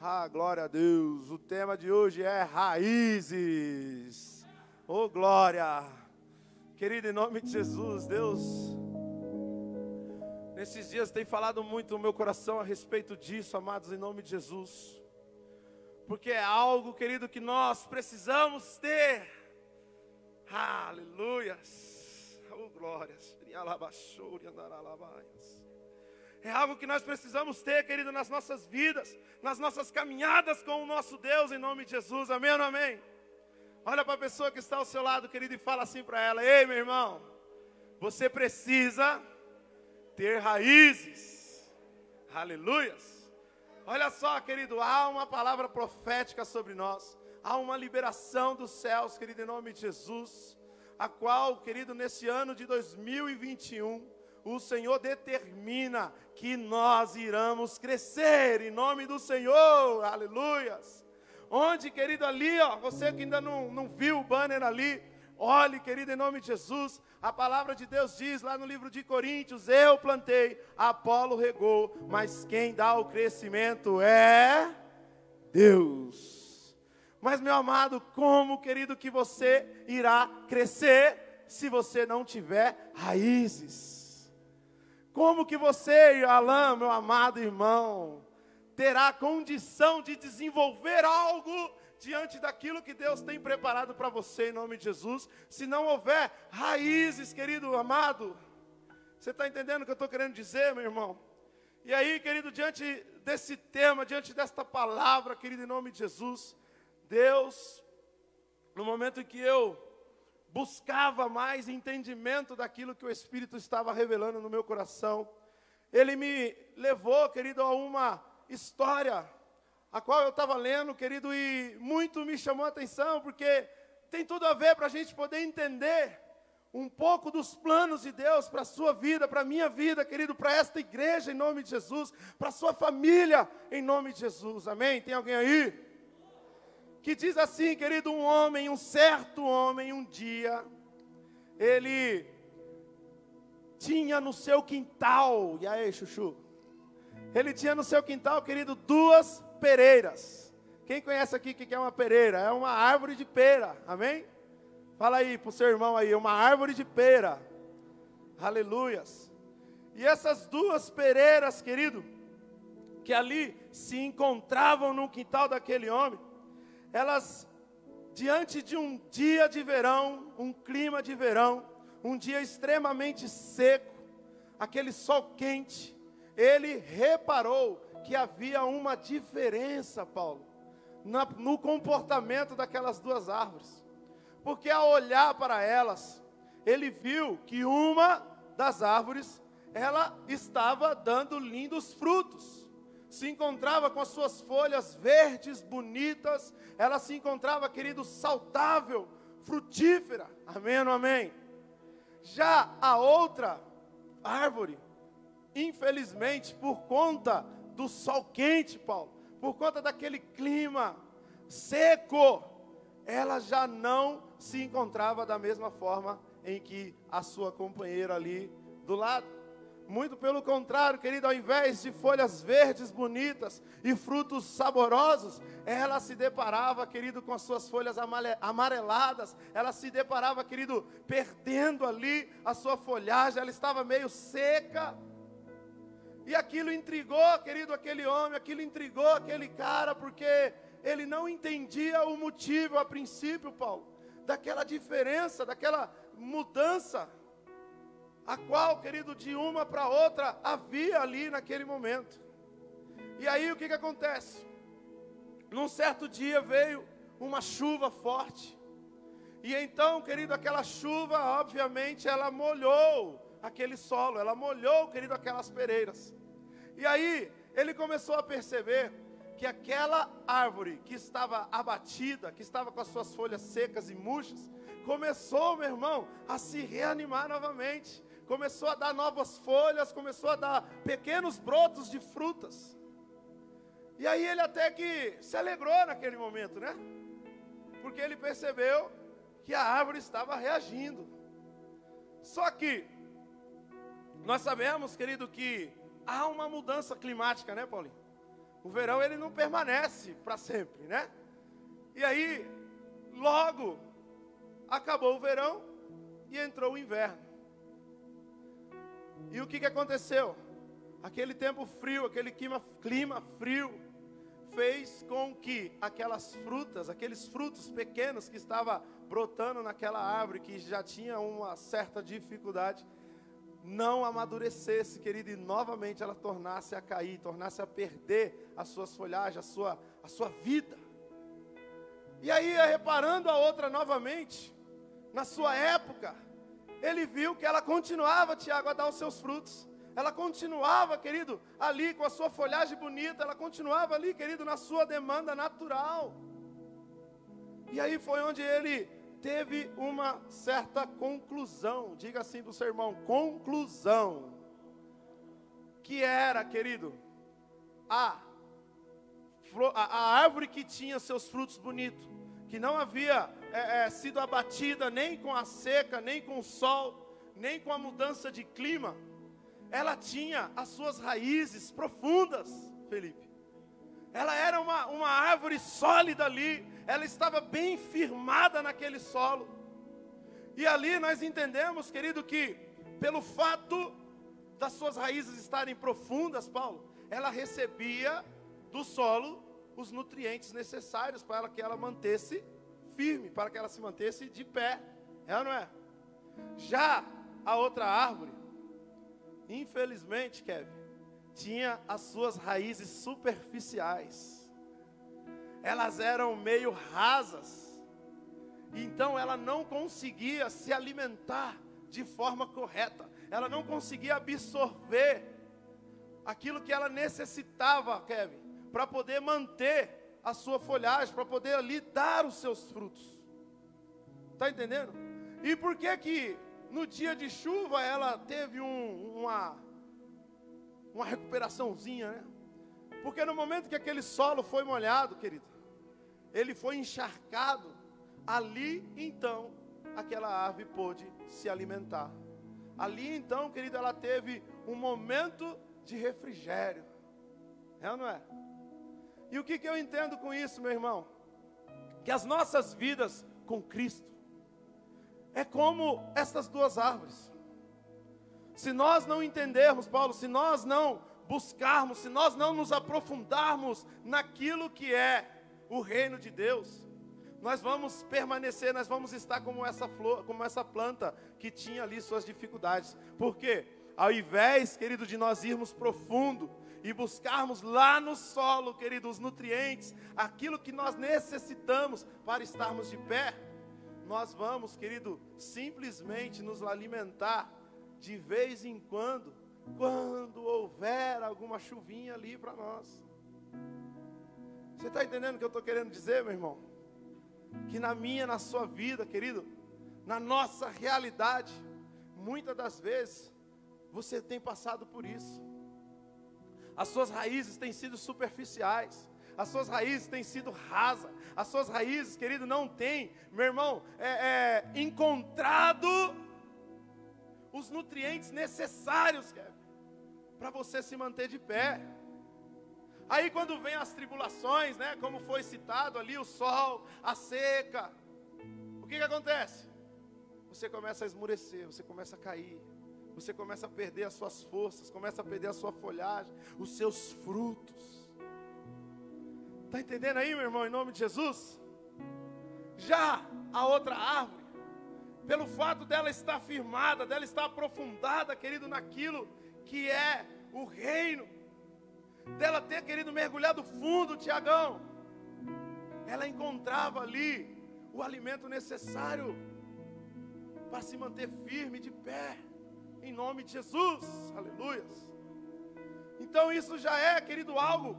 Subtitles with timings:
[0.00, 1.30] Ah, glória a Deus.
[1.30, 4.44] O tema de hoje é raízes.
[4.84, 5.84] Oh, glória.
[6.76, 8.42] Querido, em nome de Jesus, Deus.
[10.56, 14.30] Nesses dias tem falado muito no meu coração a respeito disso, amados, em nome de
[14.30, 15.00] Jesus.
[16.08, 19.24] Porque é algo, querido, que nós precisamos ter.
[20.50, 22.42] Aleluias.
[22.50, 23.36] Oh, glórias.
[26.44, 30.86] É algo que nós precisamos ter, querido, nas nossas vidas, nas nossas caminhadas com o
[30.86, 32.30] nosso Deus, em nome de Jesus.
[32.30, 33.02] Amém ou amém?
[33.84, 36.44] Olha para a pessoa que está ao seu lado, querido, e fala assim para ela:
[36.44, 37.22] Ei, meu irmão,
[37.98, 39.22] você precisa
[40.14, 41.66] ter raízes.
[42.34, 43.04] Aleluias.
[43.86, 49.40] Olha só, querido, há uma palavra profética sobre nós, há uma liberação dos céus, querido,
[49.40, 50.54] em nome de Jesus
[50.98, 54.06] a qual, querido, nesse ano de 2021,
[54.44, 61.04] o Senhor determina que nós iremos crescer em nome do Senhor, aleluias.
[61.50, 65.02] Onde, querido, ali, ó, você que ainda não, não viu o banner ali,
[65.38, 69.02] olhe, querido, em nome de Jesus, a palavra de Deus diz lá no livro de
[69.02, 74.74] Coríntios: Eu plantei, Apolo regou, mas quem dá o crescimento é
[75.52, 76.76] Deus.
[77.20, 83.93] Mas, meu amado, como, querido, que você irá crescer se você não tiver raízes?
[85.14, 88.26] Como que você, Alain, meu amado irmão,
[88.74, 94.76] terá condição de desenvolver algo diante daquilo que Deus tem preparado para você em nome
[94.76, 98.36] de Jesus, se não houver raízes, querido amado?
[99.20, 101.16] Você está entendendo o que eu estou querendo dizer, meu irmão?
[101.84, 102.84] E aí, querido, diante
[103.24, 106.56] desse tema, diante desta palavra, querido, em nome de Jesus,
[107.04, 107.84] Deus,
[108.74, 109.78] no momento em que eu
[110.54, 115.28] buscava mais entendimento daquilo que o Espírito estava revelando no meu coração,
[115.92, 119.28] ele me levou, querido, a uma história,
[119.90, 123.68] a qual eu estava lendo, querido, e muito me chamou a atenção, porque
[124.12, 126.20] tem tudo a ver para a gente poder entender
[126.72, 130.36] um pouco dos planos de Deus para a sua vida, para a minha vida, querido,
[130.36, 134.68] para esta igreja, em nome de Jesus, para a sua família, em nome de Jesus,
[134.68, 135.02] amém?
[135.02, 135.83] Tem alguém aí?
[137.04, 140.64] Que diz assim, querido, um homem, um certo homem, um dia,
[141.58, 142.24] ele
[143.78, 146.34] tinha no seu quintal, e aí, chuchu?
[147.34, 150.50] Ele tinha no seu quintal, querido, duas pereiras.
[150.86, 152.38] Quem conhece aqui o que é uma pereira?
[152.38, 154.24] É uma árvore de pera, amém?
[154.96, 157.38] Fala aí para o seu irmão aí, uma árvore de pera.
[158.38, 159.30] Aleluias.
[159.94, 162.02] E essas duas pereiras, querido,
[163.04, 166.18] que ali se encontravam no quintal daquele homem,
[166.94, 167.44] elas,
[168.14, 171.66] diante de um dia de verão, um clima de verão,
[172.04, 173.92] um dia extremamente seco,
[174.60, 175.92] aquele sol quente,
[176.36, 180.46] ele reparou que havia uma diferença, Paulo,
[181.04, 183.84] na, no comportamento daquelas duas árvores.
[184.44, 186.22] Porque ao olhar para elas,
[186.64, 188.24] ele viu que uma
[188.56, 192.63] das árvores, ela estava dando lindos frutos
[193.14, 199.08] se encontrava com as suas folhas verdes, bonitas, ela se encontrava, querido, saudável,
[199.44, 200.28] frutífera.
[200.44, 201.32] Amém ou amém?
[202.22, 203.60] Já a outra
[204.22, 204.76] árvore,
[205.54, 210.96] infelizmente, por conta do sol quente, Paulo, por conta daquele clima
[211.48, 212.42] seco,
[213.06, 218.50] ela já não se encontrava da mesma forma em que a sua companheira ali
[218.84, 219.26] do lado.
[219.86, 226.14] Muito pelo contrário, querido, ao invés de folhas verdes bonitas e frutos saborosos, ela se
[226.14, 227.96] deparava, querido, com as suas folhas
[228.40, 234.96] amareladas, ela se deparava, querido, perdendo ali a sua folhagem, ela estava meio seca.
[236.26, 242.16] E aquilo intrigou, querido, aquele homem, aquilo intrigou aquele cara, porque ele não entendia o
[242.16, 243.86] motivo a princípio, Paulo,
[244.24, 247.06] daquela diferença, daquela mudança
[248.26, 252.20] a qual, querido, de uma para outra havia ali naquele momento.
[253.18, 254.44] E aí o que, que acontece?
[255.50, 256.86] Num certo dia veio
[257.20, 258.58] uma chuva forte.
[259.42, 266.14] E então, querido, aquela chuva, obviamente, ela molhou aquele solo, ela molhou, querido, aquelas pereiras.
[266.76, 268.90] E aí ele começou a perceber
[269.36, 274.50] que aquela árvore que estava abatida, que estava com as suas folhas secas e murchas,
[274.84, 280.62] começou, meu irmão, a se reanimar novamente começou a dar novas folhas, começou a dar
[280.84, 282.76] pequenos brotos de frutas.
[283.98, 286.74] E aí ele até que se alegrou naquele momento, né?
[287.82, 288.90] Porque ele percebeu
[289.44, 291.06] que a árvore estava reagindo.
[292.22, 292.86] Só que
[294.24, 295.70] nós sabemos, querido, que
[296.06, 297.94] há uma mudança climática, né, Paulinho?
[298.62, 301.10] O verão ele não permanece para sempre, né?
[301.94, 302.50] E aí,
[303.12, 303.78] logo
[304.68, 305.62] acabou o verão
[306.30, 307.23] e entrou o inverno.
[309.30, 310.36] E o que, que aconteceu?
[311.02, 313.72] Aquele tempo frio, aquele clima, clima frio,
[314.54, 320.82] fez com que aquelas frutas, aqueles frutos pequenos que estava brotando naquela árvore, que já
[320.82, 322.86] tinha uma certa dificuldade,
[323.64, 329.38] não amadurecesse, querido, e novamente ela tornasse a cair, tornasse a perder as suas folhagens,
[329.38, 330.76] a sua, a sua vida.
[332.20, 334.54] E aí, reparando a outra novamente,
[335.12, 336.14] na sua época,
[336.88, 339.54] ele viu que ela continuava, Tiago, a dar os seus frutos.
[339.96, 344.84] Ela continuava, querido, ali com a sua folhagem bonita, ela continuava ali, querido, na sua
[344.84, 346.12] demanda natural.
[347.72, 348.76] E aí foi onde ele
[349.22, 354.34] teve uma certa conclusão, diga assim para o seu irmão: conclusão.
[355.82, 356.94] Que era, querido,
[357.88, 358.18] a,
[359.74, 362.06] a árvore que tinha seus frutos bonitos,
[362.48, 367.32] que não havia é, é, sido abatida nem com a seca, nem com o sol,
[367.36, 368.96] nem com a mudança de clima,
[369.70, 372.48] ela tinha as suas raízes profundas,
[372.88, 373.30] Felipe.
[374.12, 379.48] Ela era uma, uma árvore sólida ali, ela estava bem firmada naquele solo.
[380.56, 382.56] E ali nós entendemos, querido, que
[382.98, 383.94] pelo fato
[384.58, 388.24] das suas raízes estarem profundas, Paulo, ela recebia
[388.72, 389.44] do solo
[389.76, 392.42] os nutrientes necessários para que ela mantesse
[392.96, 394.80] firme, para que ela se mantesse de pé.
[395.26, 395.68] É ou não é?
[396.56, 397.04] Já
[397.44, 398.32] a outra árvore,
[399.48, 400.72] infelizmente, Kevin,
[401.34, 404.44] tinha as suas raízes superficiais
[405.64, 407.82] elas eram meio rasas.
[408.74, 411.56] Então ela não conseguia se alimentar
[411.88, 413.08] de forma correta.
[413.30, 415.24] Ela não conseguia absorver
[416.24, 418.38] aquilo que ela necessitava, Kevin,
[418.70, 423.16] para poder manter a sua folhagem, para poder ali dar os seus frutos.
[424.32, 424.92] Está entendendo?
[425.42, 426.38] E por que que
[426.70, 429.56] no dia de chuva ela teve um, uma,
[430.94, 432.24] uma recuperaçãozinha, né?
[433.02, 435.44] Porque no momento que aquele solo foi molhado, querido,
[436.32, 437.68] ele foi encharcado,
[438.26, 439.52] ali então
[439.94, 442.10] aquela árvore pôde se alimentar.
[442.76, 446.84] Ali então, querido, ela teve um momento de refrigério.
[447.80, 448.20] É ou não é?
[449.34, 451.08] E o que, que eu entendo com isso, meu irmão?
[452.04, 454.08] Que as nossas vidas com Cristo
[455.34, 457.32] é como essas duas árvores.
[458.54, 464.70] Se nós não entendermos, Paulo, se nós não buscarmos, se nós não nos aprofundarmos naquilo
[464.70, 465.28] que é
[465.68, 466.86] o reino de Deus,
[467.42, 472.00] nós vamos permanecer, nós vamos estar como essa flor, como essa planta que tinha ali
[472.00, 472.96] suas dificuldades.
[473.18, 473.66] Porque
[473.96, 476.48] ao invés, querido, de nós irmos profundo
[476.84, 482.98] e buscarmos lá no solo, querido, os nutrientes, aquilo que nós necessitamos para estarmos de
[482.98, 483.34] pé,
[484.06, 487.50] nós vamos, querido, simplesmente nos alimentar
[487.98, 489.32] de vez em quando,
[489.78, 493.02] quando houver alguma chuvinha ali para nós.
[494.76, 496.58] Você está entendendo o que eu estou querendo dizer, meu irmão?
[497.70, 499.46] Que na minha, na sua vida, querido,
[500.04, 501.54] na nossa realidade,
[502.14, 503.32] muitas das vezes,
[503.90, 505.43] você tem passado por isso.
[506.76, 509.08] As suas raízes têm sido superficiais.
[509.36, 511.10] As suas raízes têm sido rasas.
[511.34, 515.88] As suas raízes, querido, não têm, meu irmão, é, é, encontrado
[517.52, 519.32] os nutrientes necessários
[520.38, 521.80] para você se manter de pé.
[523.08, 527.92] Aí quando vem as tribulações, né, como foi citado ali, o sol, a seca,
[528.82, 529.68] o que, que acontece?
[530.48, 532.60] Você começa a esmurecer, você começa a cair,
[533.14, 537.12] você começa a perder as suas forças, começa a perder a sua folhagem, os seus
[537.24, 538.08] frutos.
[539.66, 541.60] Está entendendo aí, meu irmão, em nome de Jesus?
[542.76, 544.44] Já a outra árvore,
[545.26, 549.28] pelo fato dela estar firmada, dela estar aprofundada, querido, naquilo
[549.64, 551.26] que é o reino,
[552.38, 554.80] dela ter querido mergulhar do fundo, Tiagão,
[556.06, 557.56] ela encontrava ali
[557.92, 559.36] o alimento necessário
[560.70, 562.36] para se manter firme de pé,
[563.04, 564.02] em nome de Jesus,
[564.34, 564.94] aleluias.
[566.18, 567.90] Então isso já é, querido, algo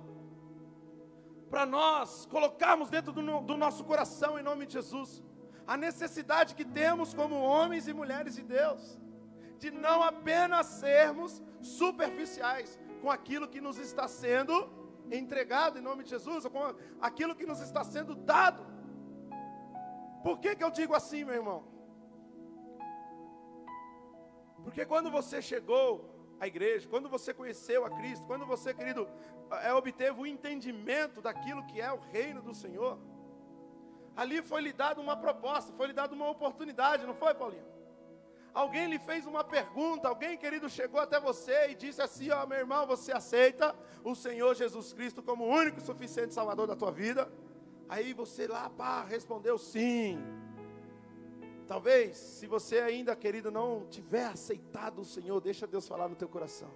[1.49, 5.23] para nós colocarmos dentro do, do nosso coração, em nome de Jesus,
[5.67, 8.99] a necessidade que temos como homens e mulheres de Deus,
[9.59, 14.55] de não apenas sermos superficiais, com aquilo que nos está sendo
[15.11, 18.65] entregado em nome de Jesus, com aquilo que nos está sendo dado.
[20.23, 21.74] Por que, que eu digo assim, meu irmão?
[24.65, 25.87] Porque quando você chegou
[26.39, 29.07] a igreja, quando você conheceu a Cristo, quando você, querido,
[29.61, 32.97] é, obteve o entendimento daquilo que é o reino do Senhor,
[34.15, 37.75] ali foi lhe dada uma proposta, foi lhe dada uma oportunidade, não foi, Paulinho?
[38.55, 42.47] Alguém lhe fez uma pergunta, alguém querido chegou até você e disse assim: Ó, oh,
[42.47, 46.75] meu irmão, você aceita o Senhor Jesus Cristo como o único e suficiente Salvador da
[46.75, 47.31] tua vida?
[47.87, 50.17] Aí você lá, pá, respondeu sim.
[51.67, 56.29] Talvez, se você ainda, querido, não tiver aceitado o Senhor, deixa Deus falar no teu
[56.29, 56.69] coração.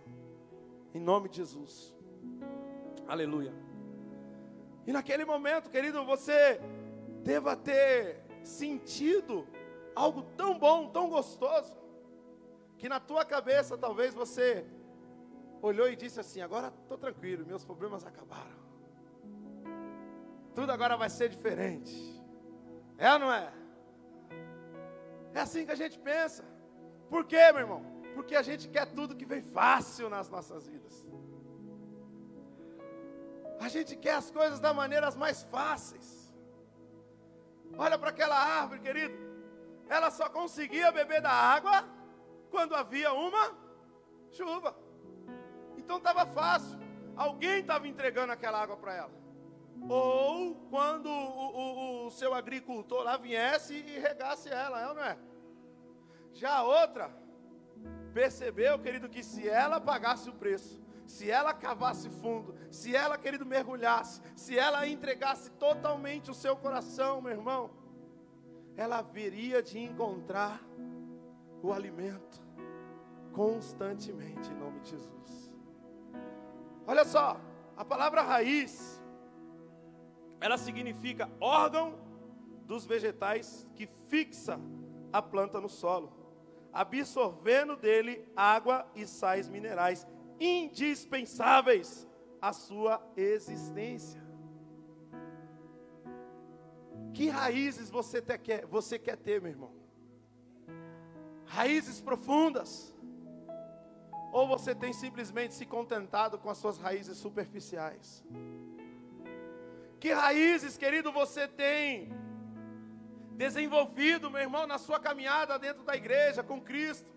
[0.94, 1.96] Em nome de Jesus.
[3.08, 3.54] Aleluia.
[4.88, 6.60] E naquele momento, querido, você
[7.24, 9.48] deva ter sentido
[9.96, 11.78] algo tão bom, tão gostoso,
[12.78, 14.66] que na tua cabeça talvez você
[15.62, 18.58] olhou e disse assim: agora estou tranquilo, meus problemas acabaram.
[20.56, 22.20] Tudo agora vai ser diferente.
[22.98, 23.59] É ou não é?
[25.34, 26.44] É assim que a gente pensa.
[27.10, 27.84] Por quê, meu irmão?
[28.16, 31.08] Porque a gente quer tudo que vem fácil nas nossas vidas.
[33.60, 36.34] A gente quer as coisas da maneiras mais fáceis.
[37.78, 39.30] Olha para aquela árvore, querido
[39.90, 41.84] ela só conseguia beber da água
[42.52, 43.58] quando havia uma
[44.32, 44.78] chuva.
[45.76, 46.78] Então estava fácil.
[47.16, 49.12] Alguém estava entregando aquela água para ela.
[49.88, 55.18] Ou quando o, o, o, seu agricultor lá viesse e regasse ela, é não é?
[56.34, 57.12] Já a outra
[58.14, 63.46] percebeu, querido, que se ela pagasse o preço, se ela cavasse fundo, se ela, querido,
[63.46, 67.72] mergulhasse, se ela entregasse totalmente o seu coração, meu irmão,
[68.76, 70.62] ela haveria de encontrar
[71.62, 72.42] o alimento
[73.32, 75.54] constantemente em nome de Jesus.
[76.86, 77.40] Olha só,
[77.76, 78.99] a palavra raiz
[80.42, 81.98] ela significa órgão
[82.66, 84.60] dos vegetais que fixa
[85.12, 86.14] a planta no solo,
[86.72, 90.08] absorvendo dele água e sais minerais
[90.40, 92.08] indispensáveis
[92.42, 94.22] à sua existência.
[97.14, 99.74] Que raízes você, te, quer, você quer ter, meu irmão?
[101.46, 102.96] Raízes profundas?
[104.32, 108.24] Ou você tem simplesmente se contentado com as suas raízes superficiais?
[110.00, 112.14] Que raízes, querido, você tem
[113.44, 117.10] desenvolvido, meu irmão, na sua caminhada dentro da igreja com Cristo?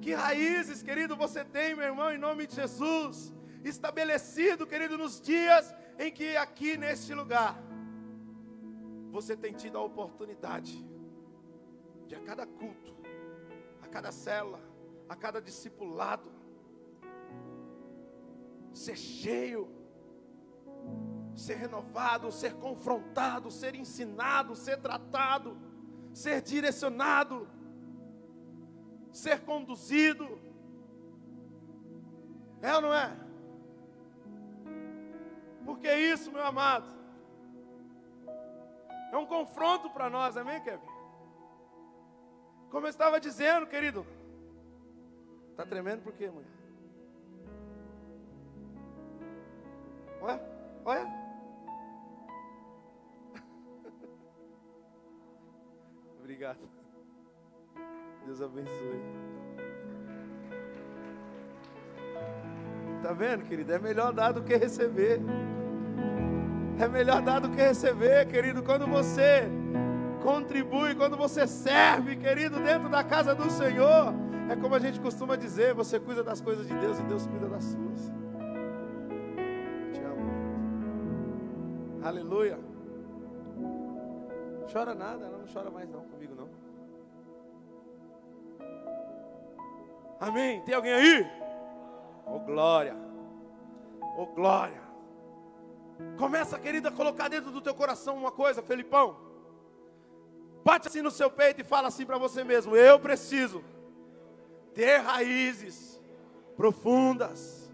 [0.00, 5.74] Que raízes, querido, você tem, meu irmão, em nome de Jesus, estabelecido, querido, nos dias
[5.98, 7.54] em que aqui neste lugar
[9.10, 10.86] você tem tido a oportunidade
[12.06, 12.96] de a cada culto,
[13.82, 14.60] a cada cela,
[15.08, 16.30] a cada discipulado,
[18.72, 19.68] ser cheio,
[21.34, 25.56] ser renovado, ser confrontado, ser ensinado, ser tratado,
[26.12, 27.48] ser direcionado,
[29.12, 30.38] ser conduzido.
[32.60, 33.16] É ou não é?
[35.64, 36.90] Porque isso, meu amado,
[39.12, 40.86] é um confronto para nós, amém, Kevin?
[42.70, 44.06] Como eu estava dizendo, querido,
[45.50, 46.57] está tremendo por quê, mulher?
[50.20, 50.40] Olha,
[50.84, 51.06] olha.
[56.20, 56.58] Obrigado.
[58.26, 59.00] Deus abençoe.
[62.96, 63.72] Está vendo, querido?
[63.72, 65.20] É melhor dar do que receber.
[66.78, 68.62] É melhor dar do que receber, querido.
[68.62, 69.48] Quando você
[70.22, 74.12] contribui, quando você serve, querido, dentro da casa do Senhor,
[74.50, 77.48] é como a gente costuma dizer: você cuida das coisas de Deus e Deus cuida
[77.48, 78.12] das suas.
[82.08, 82.58] Aleluia.
[84.72, 86.48] Chora nada, ela não chora mais não comigo não.
[90.18, 90.62] Amém.
[90.62, 91.26] Tem alguém aí?
[92.24, 92.96] Oh glória.
[94.16, 94.80] Oh glória.
[96.16, 99.14] Começa, querida, a colocar dentro do teu coração uma coisa, Felipão.
[100.64, 103.62] Bate assim no seu peito e fala assim para você mesmo: Eu preciso
[104.72, 106.00] ter raízes
[106.56, 107.70] profundas,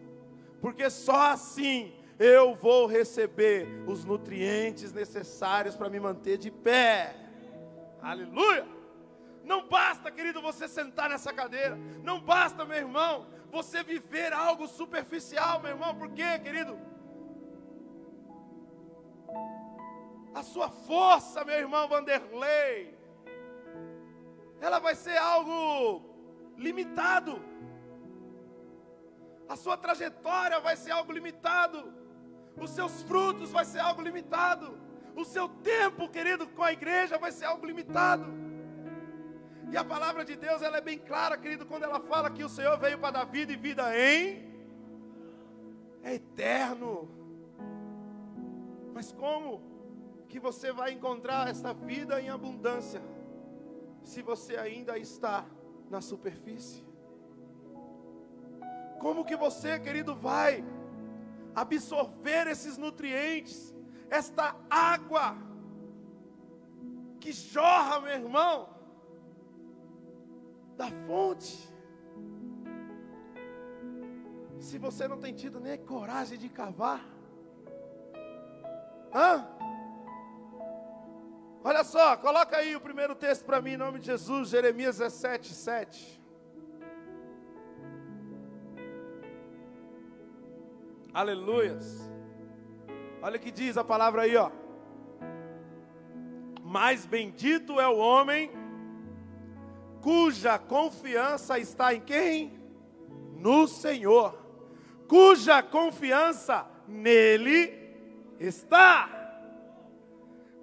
[0.61, 7.15] porque só assim eu vou receber os nutrientes necessários para me manter de pé.
[8.03, 8.67] Aleluia!
[9.43, 11.77] Não basta, querido, você sentar nessa cadeira.
[12.03, 15.95] Não basta, meu irmão, você viver algo superficial, meu irmão.
[15.95, 16.79] Por quê, querido?
[20.35, 22.99] a sua força, meu irmão Vanderlei,
[24.61, 26.03] ela vai ser algo
[26.57, 27.41] limitado.
[29.49, 31.95] A sua trajetória vai ser algo limitado.
[32.61, 34.79] Os seus frutos vai ser algo limitado.
[35.17, 38.27] O seu tempo, querido, com a igreja vai ser algo limitado.
[39.71, 42.49] E a palavra de Deus ela é bem clara, querido, quando ela fala que o
[42.49, 44.55] Senhor veio para dar vida e vida em
[46.05, 47.09] é eterno.
[48.93, 49.63] Mas como
[50.29, 53.03] que você vai encontrar essa vida em abundância
[54.03, 55.47] se você ainda está
[55.91, 56.85] na superfície?
[59.01, 60.65] Como que você, querido, vai
[61.55, 63.75] absorver esses nutrientes,
[64.11, 65.37] esta água
[67.21, 68.69] que jorra, meu irmão,
[70.77, 71.73] da fonte?
[74.59, 77.05] Se você não tem tido nem coragem de cavar,
[79.15, 79.47] hã?
[81.63, 85.55] Olha só, coloca aí o primeiro texto para mim, em nome de Jesus, Jeremias 17,
[85.55, 86.24] 7.
[91.15, 92.11] Aleluias.
[93.23, 94.51] Olha o que diz a palavra aí, ó.
[96.61, 98.51] Mais bendito é o homem
[100.03, 102.59] cuja confiança está em quem?
[103.37, 104.37] No Senhor.
[105.07, 107.73] Cuja confiança nele
[108.41, 109.09] está.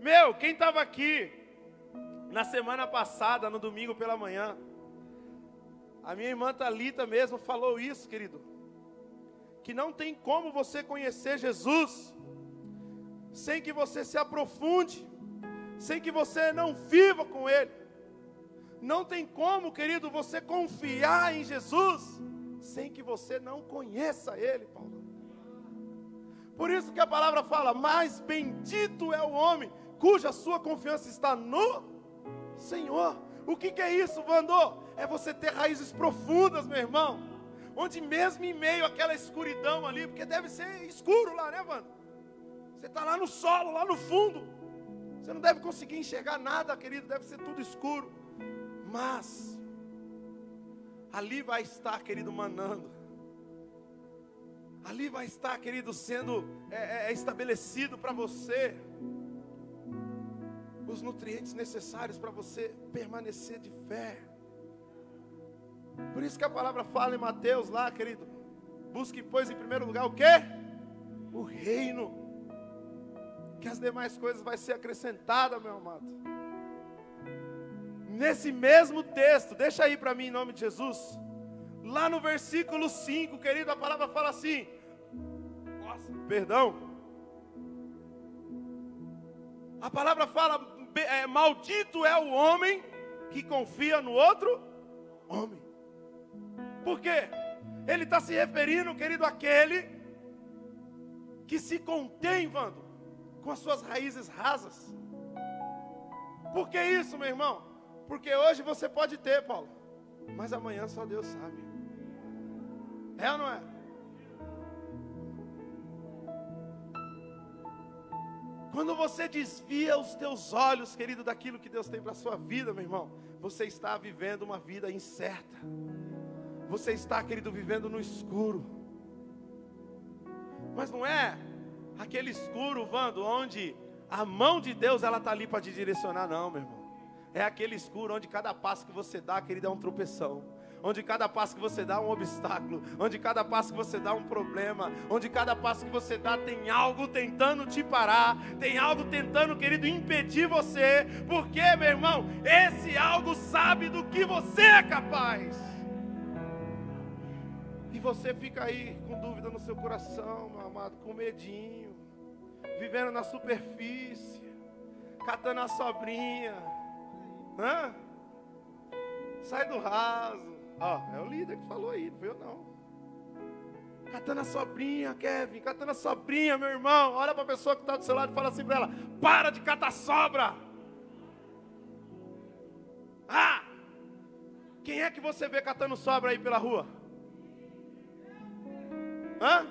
[0.02, 1.32] Meu, quem estava aqui
[2.30, 4.58] na semana passada, no domingo pela manhã,
[6.04, 8.51] a minha irmã Talita mesmo falou isso, querido
[9.64, 12.14] que não tem como você conhecer Jesus
[13.32, 15.08] sem que você se aprofunde,
[15.80, 17.72] sem que você não viva com Ele.
[18.82, 22.20] Não tem como, querido, você confiar em Jesus
[22.60, 25.02] sem que você não conheça Ele, Paulo.
[26.58, 31.36] Por isso que a palavra fala: mais bendito é o homem cuja sua confiança está
[31.36, 31.84] no
[32.58, 33.16] Senhor.
[33.46, 34.74] O que, que é isso, Vandô?
[34.96, 37.31] É você ter raízes profundas, meu irmão
[37.76, 41.88] onde mesmo em meio àquela escuridão ali, porque deve ser escuro lá, né, mano?
[42.80, 44.48] Você está lá no solo, lá no fundo.
[45.22, 48.12] Você não deve conseguir enxergar nada, querido, deve ser tudo escuro.
[48.92, 49.60] Mas,
[51.12, 52.90] ali vai estar, querido, manando.
[54.84, 58.76] Ali vai estar, querido, sendo é, é, é estabelecido para você
[60.92, 64.18] os nutrientes necessários para você permanecer de fé.
[66.14, 68.28] Por isso que a palavra fala em Mateus lá, querido.
[68.92, 70.34] Busque, pois, em primeiro lugar o quê?
[71.32, 72.20] O reino.
[73.62, 76.06] Que as demais coisas vai ser acrescentada, meu amado.
[78.10, 81.18] Nesse mesmo texto, deixa aí para mim em nome de Jesus.
[81.84, 84.68] Lá no versículo 5, querido, a palavra fala assim:
[85.84, 86.92] Nossa, perdão.
[89.80, 90.56] A palavra fala:
[90.96, 92.84] é, Maldito é o homem
[93.32, 94.62] que confia no outro
[95.28, 95.71] homem.
[96.84, 97.30] Por quê?
[97.88, 99.90] Ele está se referindo, querido, àquele
[101.48, 102.82] que se contém, Vando,
[103.42, 104.96] com as suas raízes rasas.
[106.54, 107.64] Por que isso, meu irmão?
[108.08, 109.70] Porque hoje você pode ter, Paulo,
[110.36, 111.64] mas amanhã só Deus sabe.
[113.18, 113.62] É ou não é?
[118.72, 122.74] Quando você desvia os teus olhos, querido, daquilo que Deus tem para a sua vida,
[122.74, 125.58] meu irmão, você está vivendo uma vida incerta.
[126.72, 128.66] Você está, querido, vivendo no escuro.
[130.74, 131.38] Mas não é
[132.00, 133.76] aquele escuro, Vando, onde
[134.10, 136.82] a mão de Deus ela está ali para te direcionar, não, meu irmão.
[137.34, 140.46] É aquele escuro onde cada passo que você dá, querido, é um tropeção.
[140.82, 144.12] Onde cada passo que você dá é um obstáculo, onde cada passo que você dá
[144.12, 148.78] é um problema, onde cada passo que você dá tem algo tentando te parar, tem
[148.78, 154.84] algo tentando, querido, impedir você, porque, meu irmão, esse algo sabe do que você é
[154.84, 155.71] capaz
[158.02, 161.96] você fica aí com dúvida no seu coração, meu amado, com medinho,
[162.80, 164.54] vivendo na superfície,
[165.26, 166.56] catando a sobrinha,
[167.60, 167.94] Hã?
[169.44, 170.52] sai do raso.
[170.80, 172.72] Ó, é o líder que falou aí, não foi eu não.
[174.12, 177.14] Catando a sobrinha, Kevin, catando a sobrinha, meu irmão.
[177.14, 178.90] Olha para a pessoa que está do seu lado e fala assim para ela:
[179.22, 180.54] para de catar sobra.
[183.30, 183.64] Ah!
[184.84, 186.86] Quem é que você vê catando sobra aí pela rua?
[189.42, 189.66] Hã?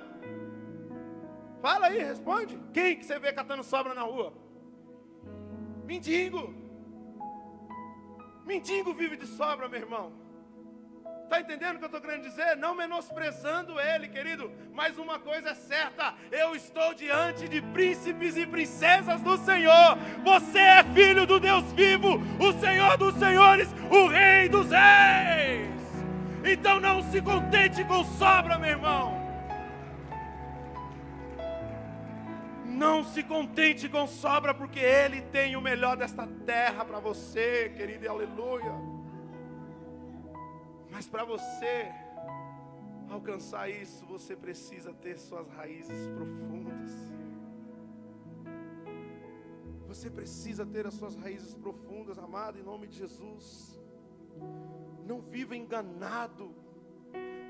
[1.62, 2.58] Fala aí, responde.
[2.72, 4.32] Quem que você vê catando sobra na rua?
[5.84, 6.52] Mendigo.
[8.44, 10.12] Mendigo vive de sobra, meu irmão.
[11.24, 12.56] Está entendendo o que eu estou querendo dizer?
[12.56, 18.44] Não menosprezando ele, querido, mas uma coisa é certa: eu estou diante de príncipes e
[18.44, 19.96] princesas do Senhor.
[20.24, 25.70] Você é filho do Deus vivo, o Senhor dos senhores, o Rei dos reis.
[26.44, 29.19] Então não se contente com sobra, meu irmão.
[32.80, 38.08] Não se contente com sobra, porque Ele tem o melhor desta terra para você, querido,
[38.08, 38.72] aleluia.
[40.90, 41.92] Mas para você
[43.10, 46.90] alcançar isso, você precisa ter suas raízes profundas.
[49.86, 53.78] Você precisa ter as suas raízes profundas, amado, em nome de Jesus.
[55.04, 56.54] Não viva enganado.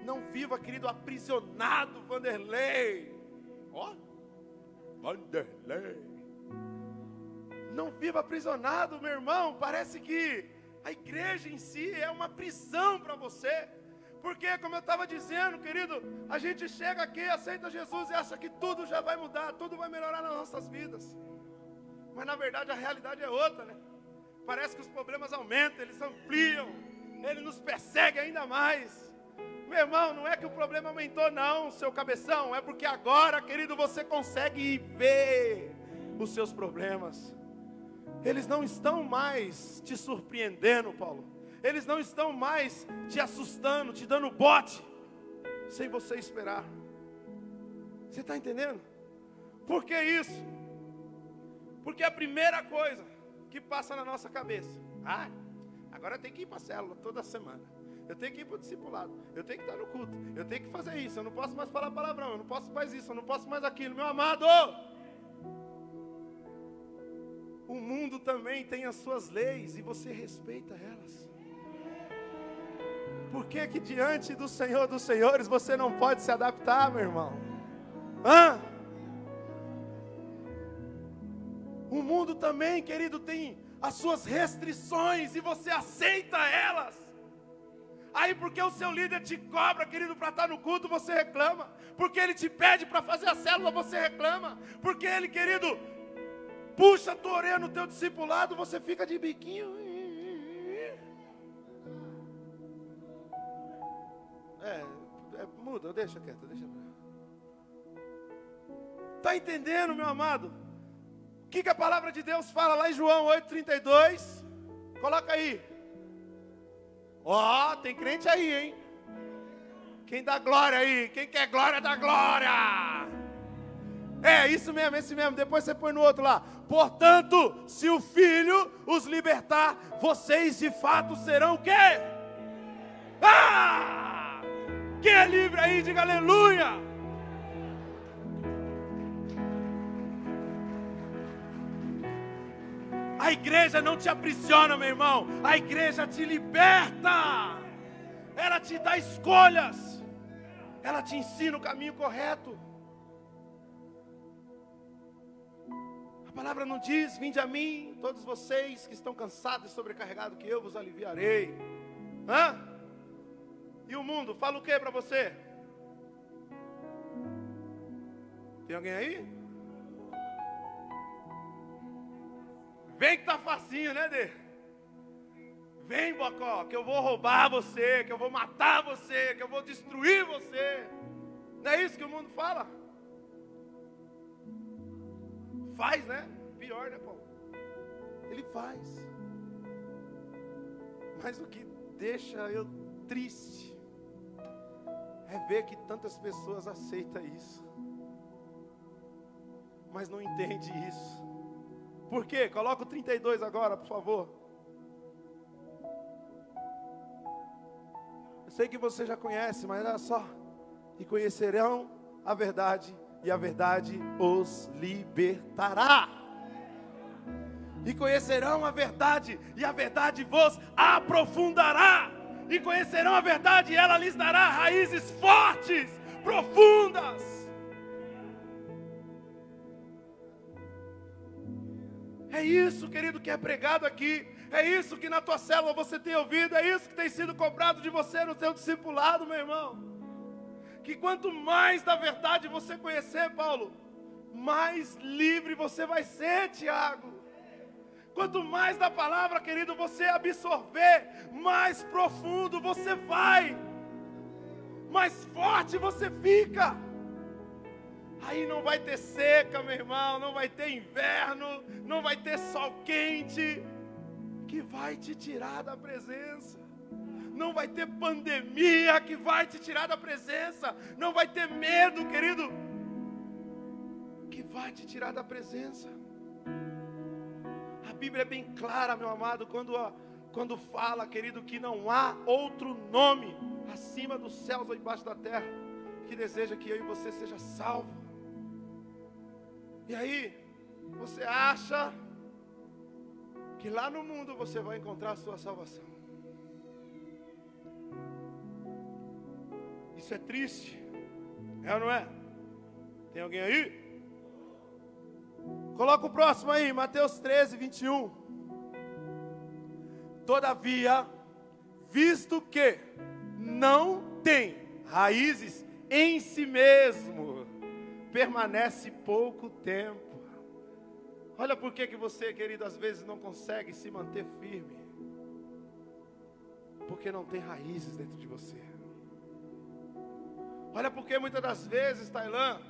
[0.05, 3.15] Não viva, querido, aprisionado, Vanderlei.
[3.73, 4.10] Ó, oh,
[5.01, 5.97] Vanderlei.
[7.73, 9.57] Não viva aprisionado, meu irmão.
[9.59, 10.45] Parece que
[10.85, 13.69] a igreja em si é uma prisão para você.
[14.23, 18.51] Porque, como eu estava dizendo, querido, a gente chega aqui, aceita Jesus e acha que
[18.51, 21.17] tudo já vai mudar, tudo vai melhorar nas nossas vidas.
[22.15, 23.75] Mas na verdade a realidade é outra, né?
[24.45, 26.69] Parece que os problemas aumentam, eles ampliam,
[27.29, 29.10] ele nos persegue ainda mais.
[29.71, 33.77] Meu irmão, não é que o problema aumentou, não, seu cabeção, é porque agora, querido,
[33.77, 35.71] você consegue ver
[36.19, 37.33] os seus problemas.
[38.25, 41.25] Eles não estão mais te surpreendendo, Paulo.
[41.63, 44.85] Eles não estão mais te assustando, te dando bote,
[45.69, 46.65] sem você esperar.
[48.11, 48.81] Você está entendendo?
[49.69, 50.45] Por que isso?
[51.85, 53.05] Porque a primeira coisa
[53.49, 55.31] que passa na nossa cabeça, ah,
[55.93, 57.63] agora tenho que ir para a célula toda semana.
[58.11, 59.13] Eu tenho que ir para o discipulado.
[59.37, 60.13] Eu tenho que estar no culto.
[60.35, 61.21] Eu tenho que fazer isso.
[61.21, 62.31] Eu não posso mais falar palavrão.
[62.33, 63.13] Eu não posso mais isso.
[63.13, 63.95] Eu não posso mais aquilo.
[63.95, 64.45] Meu amado,
[67.69, 71.25] o mundo também tem as suas leis e você respeita elas.
[73.31, 77.33] Por que que diante do Senhor dos Senhores você não pode se adaptar, meu irmão?
[78.25, 78.61] Hã?
[81.89, 87.10] O mundo também, querido, tem as suas restrições e você aceita elas.
[88.13, 91.71] Aí, porque o seu líder te cobra, querido, para estar no culto, você reclama.
[91.97, 94.59] Porque ele te pede para fazer a célula, você reclama.
[94.83, 95.79] Porque ele, querido,
[96.77, 99.79] puxa a tua orelha no teu discipulado, você fica de biquinho.
[104.63, 104.85] É,
[105.43, 106.65] é muda, deixa quieto, deixa.
[109.17, 110.53] Está entendendo, meu amado?
[111.45, 114.45] O que, que a palavra de Deus fala lá em João 8,32?
[115.01, 115.70] Coloca aí.
[117.25, 118.75] Ó, oh, tem crente aí, hein?
[120.07, 121.09] Quem dá glória aí?
[121.09, 122.51] Quem quer glória, dá glória.
[124.23, 125.37] É, isso mesmo, esse mesmo.
[125.37, 126.43] Depois você põe no outro lá.
[126.69, 131.71] Portanto, se o Filho os libertar, vocês de fato serão o quê?
[133.23, 134.41] Ah!
[135.01, 136.90] Quem é livre aí, diga aleluia.
[143.31, 145.25] A igreja não te aprisiona, meu irmão.
[145.45, 147.13] A igreja te liberta.
[148.35, 150.03] Ela te dá escolhas.
[150.83, 152.59] Ela te ensina o caminho correto.
[156.27, 160.49] A palavra não diz: Vinde a mim, todos vocês que estão cansados e sobrecarregados, que
[160.49, 161.55] eu vos aliviarei.
[162.29, 162.59] Hã?
[163.87, 165.33] E o mundo fala o que para você?
[168.67, 169.40] Tem alguém aí?
[173.01, 174.31] Vem que tá facinho, né, Dê?
[175.87, 179.63] Vem, Bocó, que eu vou roubar você, que eu vou matar você, que eu vou
[179.63, 180.87] destruir você.
[181.63, 182.67] Não é isso que o mundo fala?
[185.77, 186.29] Faz, né?
[186.59, 187.23] Pior, né, Paulo?
[188.31, 188.87] Ele faz.
[191.23, 191.65] Mas o que
[191.97, 192.67] deixa eu
[193.09, 193.75] triste
[195.27, 197.65] é ver que tantas pessoas aceitam isso,
[199.91, 201.30] mas não entende isso.
[202.11, 202.49] Por quê?
[202.49, 204.29] Coloca o 32 agora, por favor.
[208.45, 210.25] Eu sei que você já conhece, mas olha só.
[210.99, 211.89] E conhecerão
[212.27, 212.93] a verdade,
[213.23, 216.09] e a verdade os libertará.
[217.87, 222.11] E conhecerão a verdade, e a verdade vos aprofundará.
[222.49, 225.89] E conhecerão a verdade, e ela lhes dará raízes fortes,
[226.25, 227.40] profundas.
[232.31, 234.27] É isso, querido, que é pregado aqui.
[234.51, 236.57] É isso que na tua célula você tem ouvido.
[236.57, 239.79] É isso que tem sido cobrado de você no teu discipulado, meu irmão.
[240.85, 243.73] Que quanto mais da verdade você conhecer, Paulo,
[244.33, 247.21] mais livre você vai ser, Tiago.
[248.15, 253.57] Quanto mais da palavra, querido, você absorver, mais profundo você vai,
[254.91, 256.77] mais forte você fica.
[258.31, 262.73] Aí não vai ter seca, meu irmão, não vai ter inverno, não vai ter sol
[262.85, 263.61] quente,
[264.47, 266.57] que vai te tirar da presença.
[267.33, 270.77] Não vai ter pandemia que vai te tirar da presença.
[270.97, 272.53] Não vai ter medo, querido,
[274.31, 275.89] que vai te tirar da presença.
[277.91, 279.73] A Bíblia é bem clara, meu amado, quando
[280.31, 283.37] quando fala, querido, que não há outro nome
[283.73, 285.43] acima dos céus ou embaixo da terra
[286.07, 288.00] que deseja que eu e você seja salvo.
[289.91, 290.33] E aí,
[291.01, 291.93] você acha
[293.59, 295.83] que lá no mundo você vai encontrar a sua salvação.
[299.97, 300.79] Isso é triste,
[301.65, 302.07] é ou não é?
[303.13, 303.65] Tem alguém aí?
[305.77, 308.13] Coloca o próximo aí, Mateus 13, 21.
[310.25, 311.05] Todavia,
[311.91, 312.79] visto que
[313.41, 317.40] não tem raízes em si mesmo,
[318.13, 320.21] permanece pouco tempo.
[321.39, 324.79] Olha por que, que você, querido, às vezes não consegue se manter firme.
[326.87, 328.59] Porque não tem raízes dentro de você.
[330.75, 332.61] Olha porque muitas das vezes, Tailã,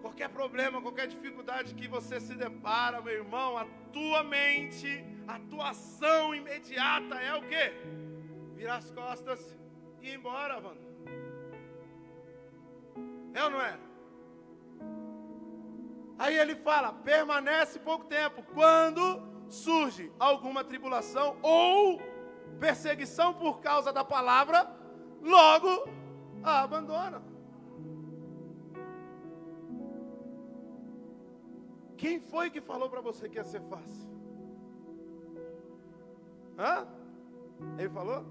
[0.00, 5.70] qualquer problema, qualquer dificuldade que você se depara, meu irmão, a tua mente, a tua
[5.70, 7.72] ação imediata é o quê?
[8.54, 9.56] Virar as costas
[10.00, 10.89] e ir embora, mano.
[13.34, 13.78] É ou não é?
[16.18, 18.42] Aí ele fala: permanece pouco tempo.
[18.54, 22.00] Quando surge alguma tribulação ou
[22.58, 24.70] perseguição por causa da palavra,
[25.22, 25.88] logo
[26.42, 27.22] a abandona.
[31.96, 34.08] Quem foi que falou para você que ia ser fácil?
[36.58, 36.86] Hã?
[37.78, 38.24] Ele falou?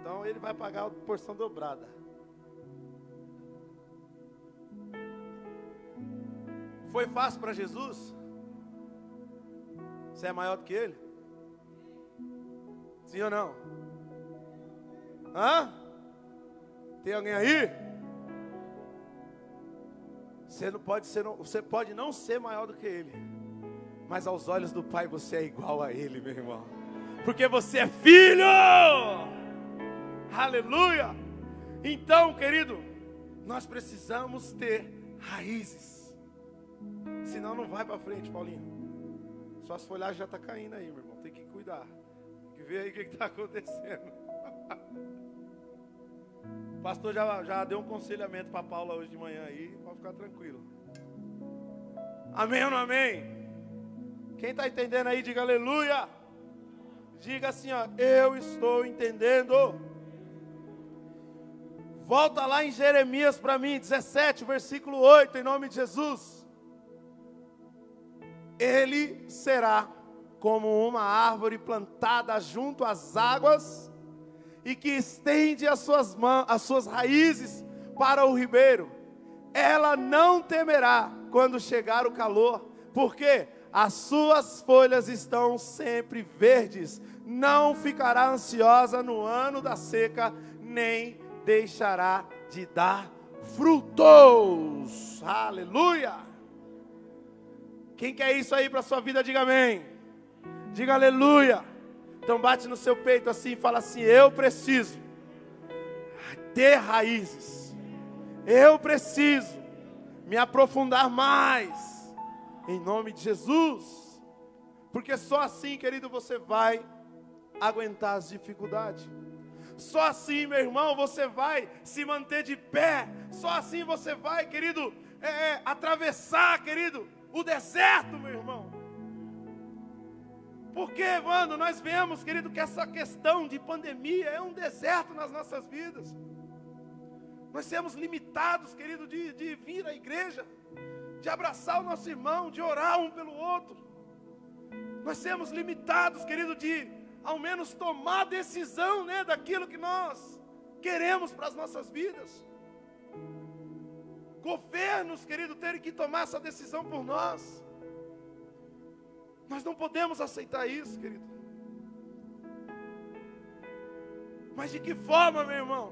[0.00, 1.88] Então ele vai pagar a porção dobrada.
[6.94, 8.14] Foi fácil para Jesus?
[10.12, 10.96] Você é maior do que ele?
[13.06, 13.52] Sim ou não?
[15.34, 15.74] Hã?
[17.02, 17.68] Tem alguém aí?
[20.46, 23.12] Você não pode ser, você pode não ser maior do que ele,
[24.08, 26.64] mas aos olhos do Pai você é igual a ele, meu irmão,
[27.24, 28.44] porque você é filho.
[30.32, 31.10] Aleluia!
[31.82, 32.78] Então, querido,
[33.44, 36.03] nós precisamos ter raízes.
[37.34, 38.62] Senão não vai para frente, Paulinho.
[39.66, 41.16] Suas folhagens já estão tá caindo aí, meu irmão.
[41.16, 41.84] Tem que cuidar.
[41.84, 44.12] Tem que ver aí o que está acontecendo.
[46.78, 50.12] O pastor já, já deu um conselhamento para Paula hoje de manhã aí, pode ficar
[50.12, 50.62] tranquilo.
[52.34, 53.24] Amém ou não amém?
[54.36, 56.06] Quem está entendendo aí, diga aleluia.
[57.18, 59.80] Diga assim, ó, eu estou entendendo.
[62.04, 66.43] Volta lá em Jeremias para mim, 17, versículo 8, em nome de Jesus
[68.58, 69.88] ele será
[70.38, 73.90] como uma árvore plantada junto às águas
[74.64, 77.64] e que estende as suas, mãos, as suas raízes
[77.98, 78.90] para o ribeiro.
[79.52, 87.00] Ela não temerá quando chegar o calor, porque as suas folhas estão sempre verdes.
[87.24, 93.10] Não ficará ansiosa no ano da seca, nem deixará de dar
[93.56, 95.22] frutos.
[95.24, 96.33] Aleluia!
[98.04, 99.82] Quem quer isso aí para sua vida, diga amém.
[100.74, 101.64] Diga aleluia.
[102.22, 104.98] Então bate no seu peito assim e fala assim: Eu preciso
[106.52, 107.74] ter raízes.
[108.46, 109.58] Eu preciso
[110.26, 112.12] me aprofundar mais.
[112.68, 114.22] Em nome de Jesus.
[114.92, 116.84] Porque só assim, querido, você vai
[117.58, 119.08] aguentar as dificuldades.
[119.78, 123.08] Só assim, meu irmão, você vai se manter de pé.
[123.30, 128.62] Só assim você vai, querido, é, é, atravessar, querido, o deserto, meu irmão.
[130.72, 135.66] Porque, quando nós vemos, querido, que essa questão de pandemia é um deserto nas nossas
[135.66, 136.14] vidas.
[137.52, 140.46] Nós temos limitados, querido, de, de vir à igreja,
[141.20, 143.76] de abraçar o nosso irmão, de orar um pelo outro.
[145.04, 146.88] Nós temos limitados, querido, de
[147.24, 150.40] ao menos tomar decisão, né, daquilo que nós
[150.82, 152.44] queremos para as nossas vidas
[154.48, 157.42] governos, querido, terem que tomar essa decisão por nós.
[159.52, 161.28] Nós não podemos aceitar isso, querido.
[164.58, 165.86] Mas de que forma, meu irmão,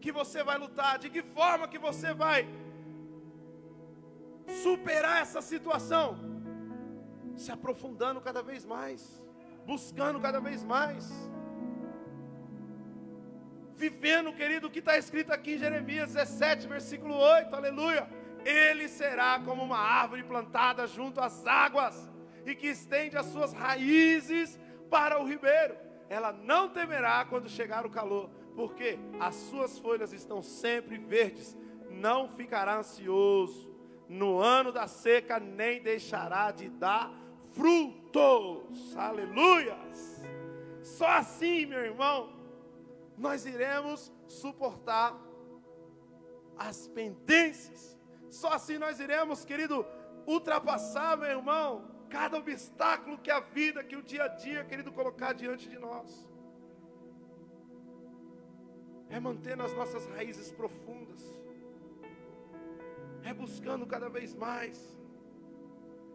[0.00, 0.92] que você vai lutar?
[0.98, 2.40] De que forma que você vai
[4.62, 6.08] superar essa situação?
[7.42, 9.02] Se aprofundando cada vez mais,
[9.66, 11.10] buscando cada vez mais
[13.76, 18.08] vivendo, querido, o que está escrito aqui em Jeremias 17, versículo 8, aleluia.
[18.44, 22.10] Ele será como uma árvore plantada junto às águas
[22.44, 24.58] e que estende as suas raízes
[24.90, 25.76] para o ribeiro.
[26.08, 31.56] Ela não temerá quando chegar o calor, porque as suas folhas estão sempre verdes.
[31.90, 33.72] Não ficará ansioso
[34.08, 37.10] no ano da seca, nem deixará de dar
[37.52, 38.96] frutos.
[38.96, 40.22] Aleluias.
[40.82, 42.30] Só assim, meu irmão,
[43.16, 45.18] nós iremos suportar
[46.56, 47.98] as pendências.
[48.30, 49.86] Só assim nós iremos, querido,
[50.26, 55.32] ultrapassar, meu irmão, cada obstáculo que a vida, que o dia a dia, querido, colocar
[55.32, 56.28] diante de nós.
[59.08, 61.22] É manter as nossas raízes profundas.
[63.22, 64.98] É buscando cada vez mais.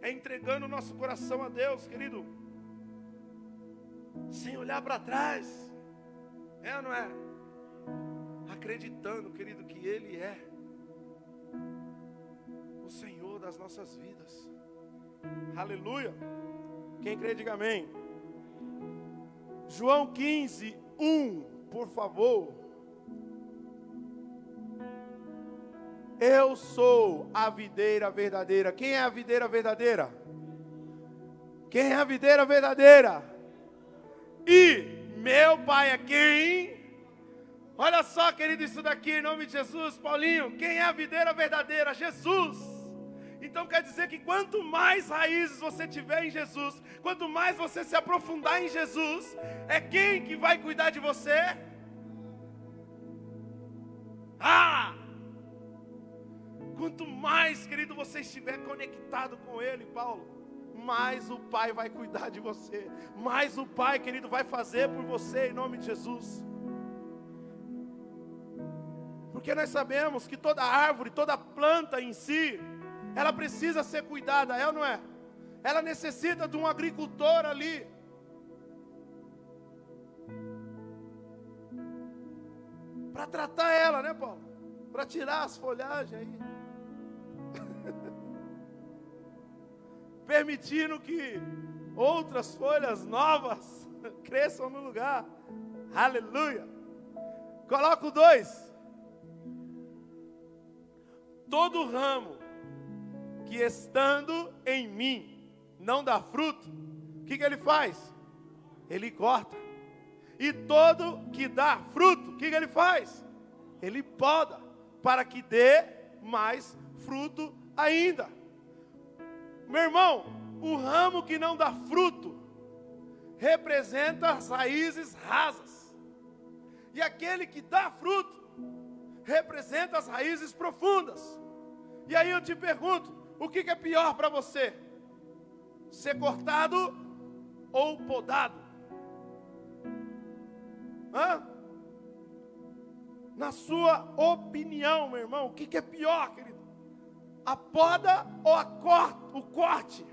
[0.01, 2.25] É entregando o nosso coração a Deus, querido.
[4.31, 5.68] Sem olhar para trás.
[6.63, 7.09] É ou não é?
[8.51, 10.37] Acreditando, querido, que Ele é
[12.85, 14.49] o Senhor das nossas vidas.
[15.55, 16.13] Aleluia.
[17.01, 17.87] Quem crê, diga amém.
[19.67, 21.41] João 15, 1,
[21.71, 22.53] por favor.
[26.19, 28.73] Eu sou a videira verdadeira.
[28.73, 30.13] Quem é a videira verdadeira?
[31.69, 33.23] Quem é a videira verdadeira?
[34.45, 36.79] E meu pai é quem?
[37.77, 40.57] Olha só, querido, isso daqui em nome de Jesus, Paulinho.
[40.57, 41.93] Quem é a videira verdadeira?
[41.93, 42.57] Jesus.
[43.41, 47.95] Então quer dizer que quanto mais raízes você tiver em Jesus, quanto mais você se
[47.95, 49.35] aprofundar em Jesus,
[49.67, 51.39] é quem que vai cuidar de você?
[54.39, 54.93] Ah!
[56.77, 60.38] Quanto mais, querido, você estiver conectado com Ele, Paulo,
[60.79, 65.49] mais o Pai vai cuidar de você, mais o Pai, querido, vai fazer por você
[65.49, 66.43] em nome de Jesus.
[69.31, 72.59] Porque nós sabemos que toda árvore, toda planta em si,
[73.15, 74.99] ela precisa ser cuidada, é ou não é?
[75.63, 77.87] Ela necessita de um agricultor ali.
[83.13, 84.41] Para tratar ela, né, Paulo?
[84.91, 86.58] Para tirar as folhagens aí.
[90.39, 91.37] Permitindo que
[91.97, 93.85] outras folhas novas
[94.23, 95.25] cresçam no lugar.
[95.93, 96.65] Aleluia.
[97.67, 98.73] Coloca o dois.
[101.49, 102.37] Todo ramo
[103.47, 105.45] que estando em mim
[105.77, 106.69] não dá fruto,
[107.21, 107.97] o que, que ele faz?
[108.89, 109.57] Ele corta.
[110.39, 113.25] E todo que dá fruto, o que, que ele faz?
[113.81, 114.57] Ele poda,
[115.03, 115.83] para que dê
[116.21, 118.38] mais fruto ainda.
[119.69, 120.25] Meu irmão,
[120.59, 122.35] o ramo que não dá fruto
[123.37, 125.95] representa as raízes rasas.
[126.91, 128.49] E aquele que dá fruto
[129.23, 131.39] representa as raízes profundas.
[132.07, 134.73] E aí eu te pergunto: o que, é pior para você?
[135.91, 136.95] Ser cortado
[137.71, 138.59] ou podado?
[141.13, 141.47] Hã?
[143.35, 146.48] Na sua opinião, meu irmão, o que, é pior, querido?
[147.51, 150.05] A poda ou a corte, o corte?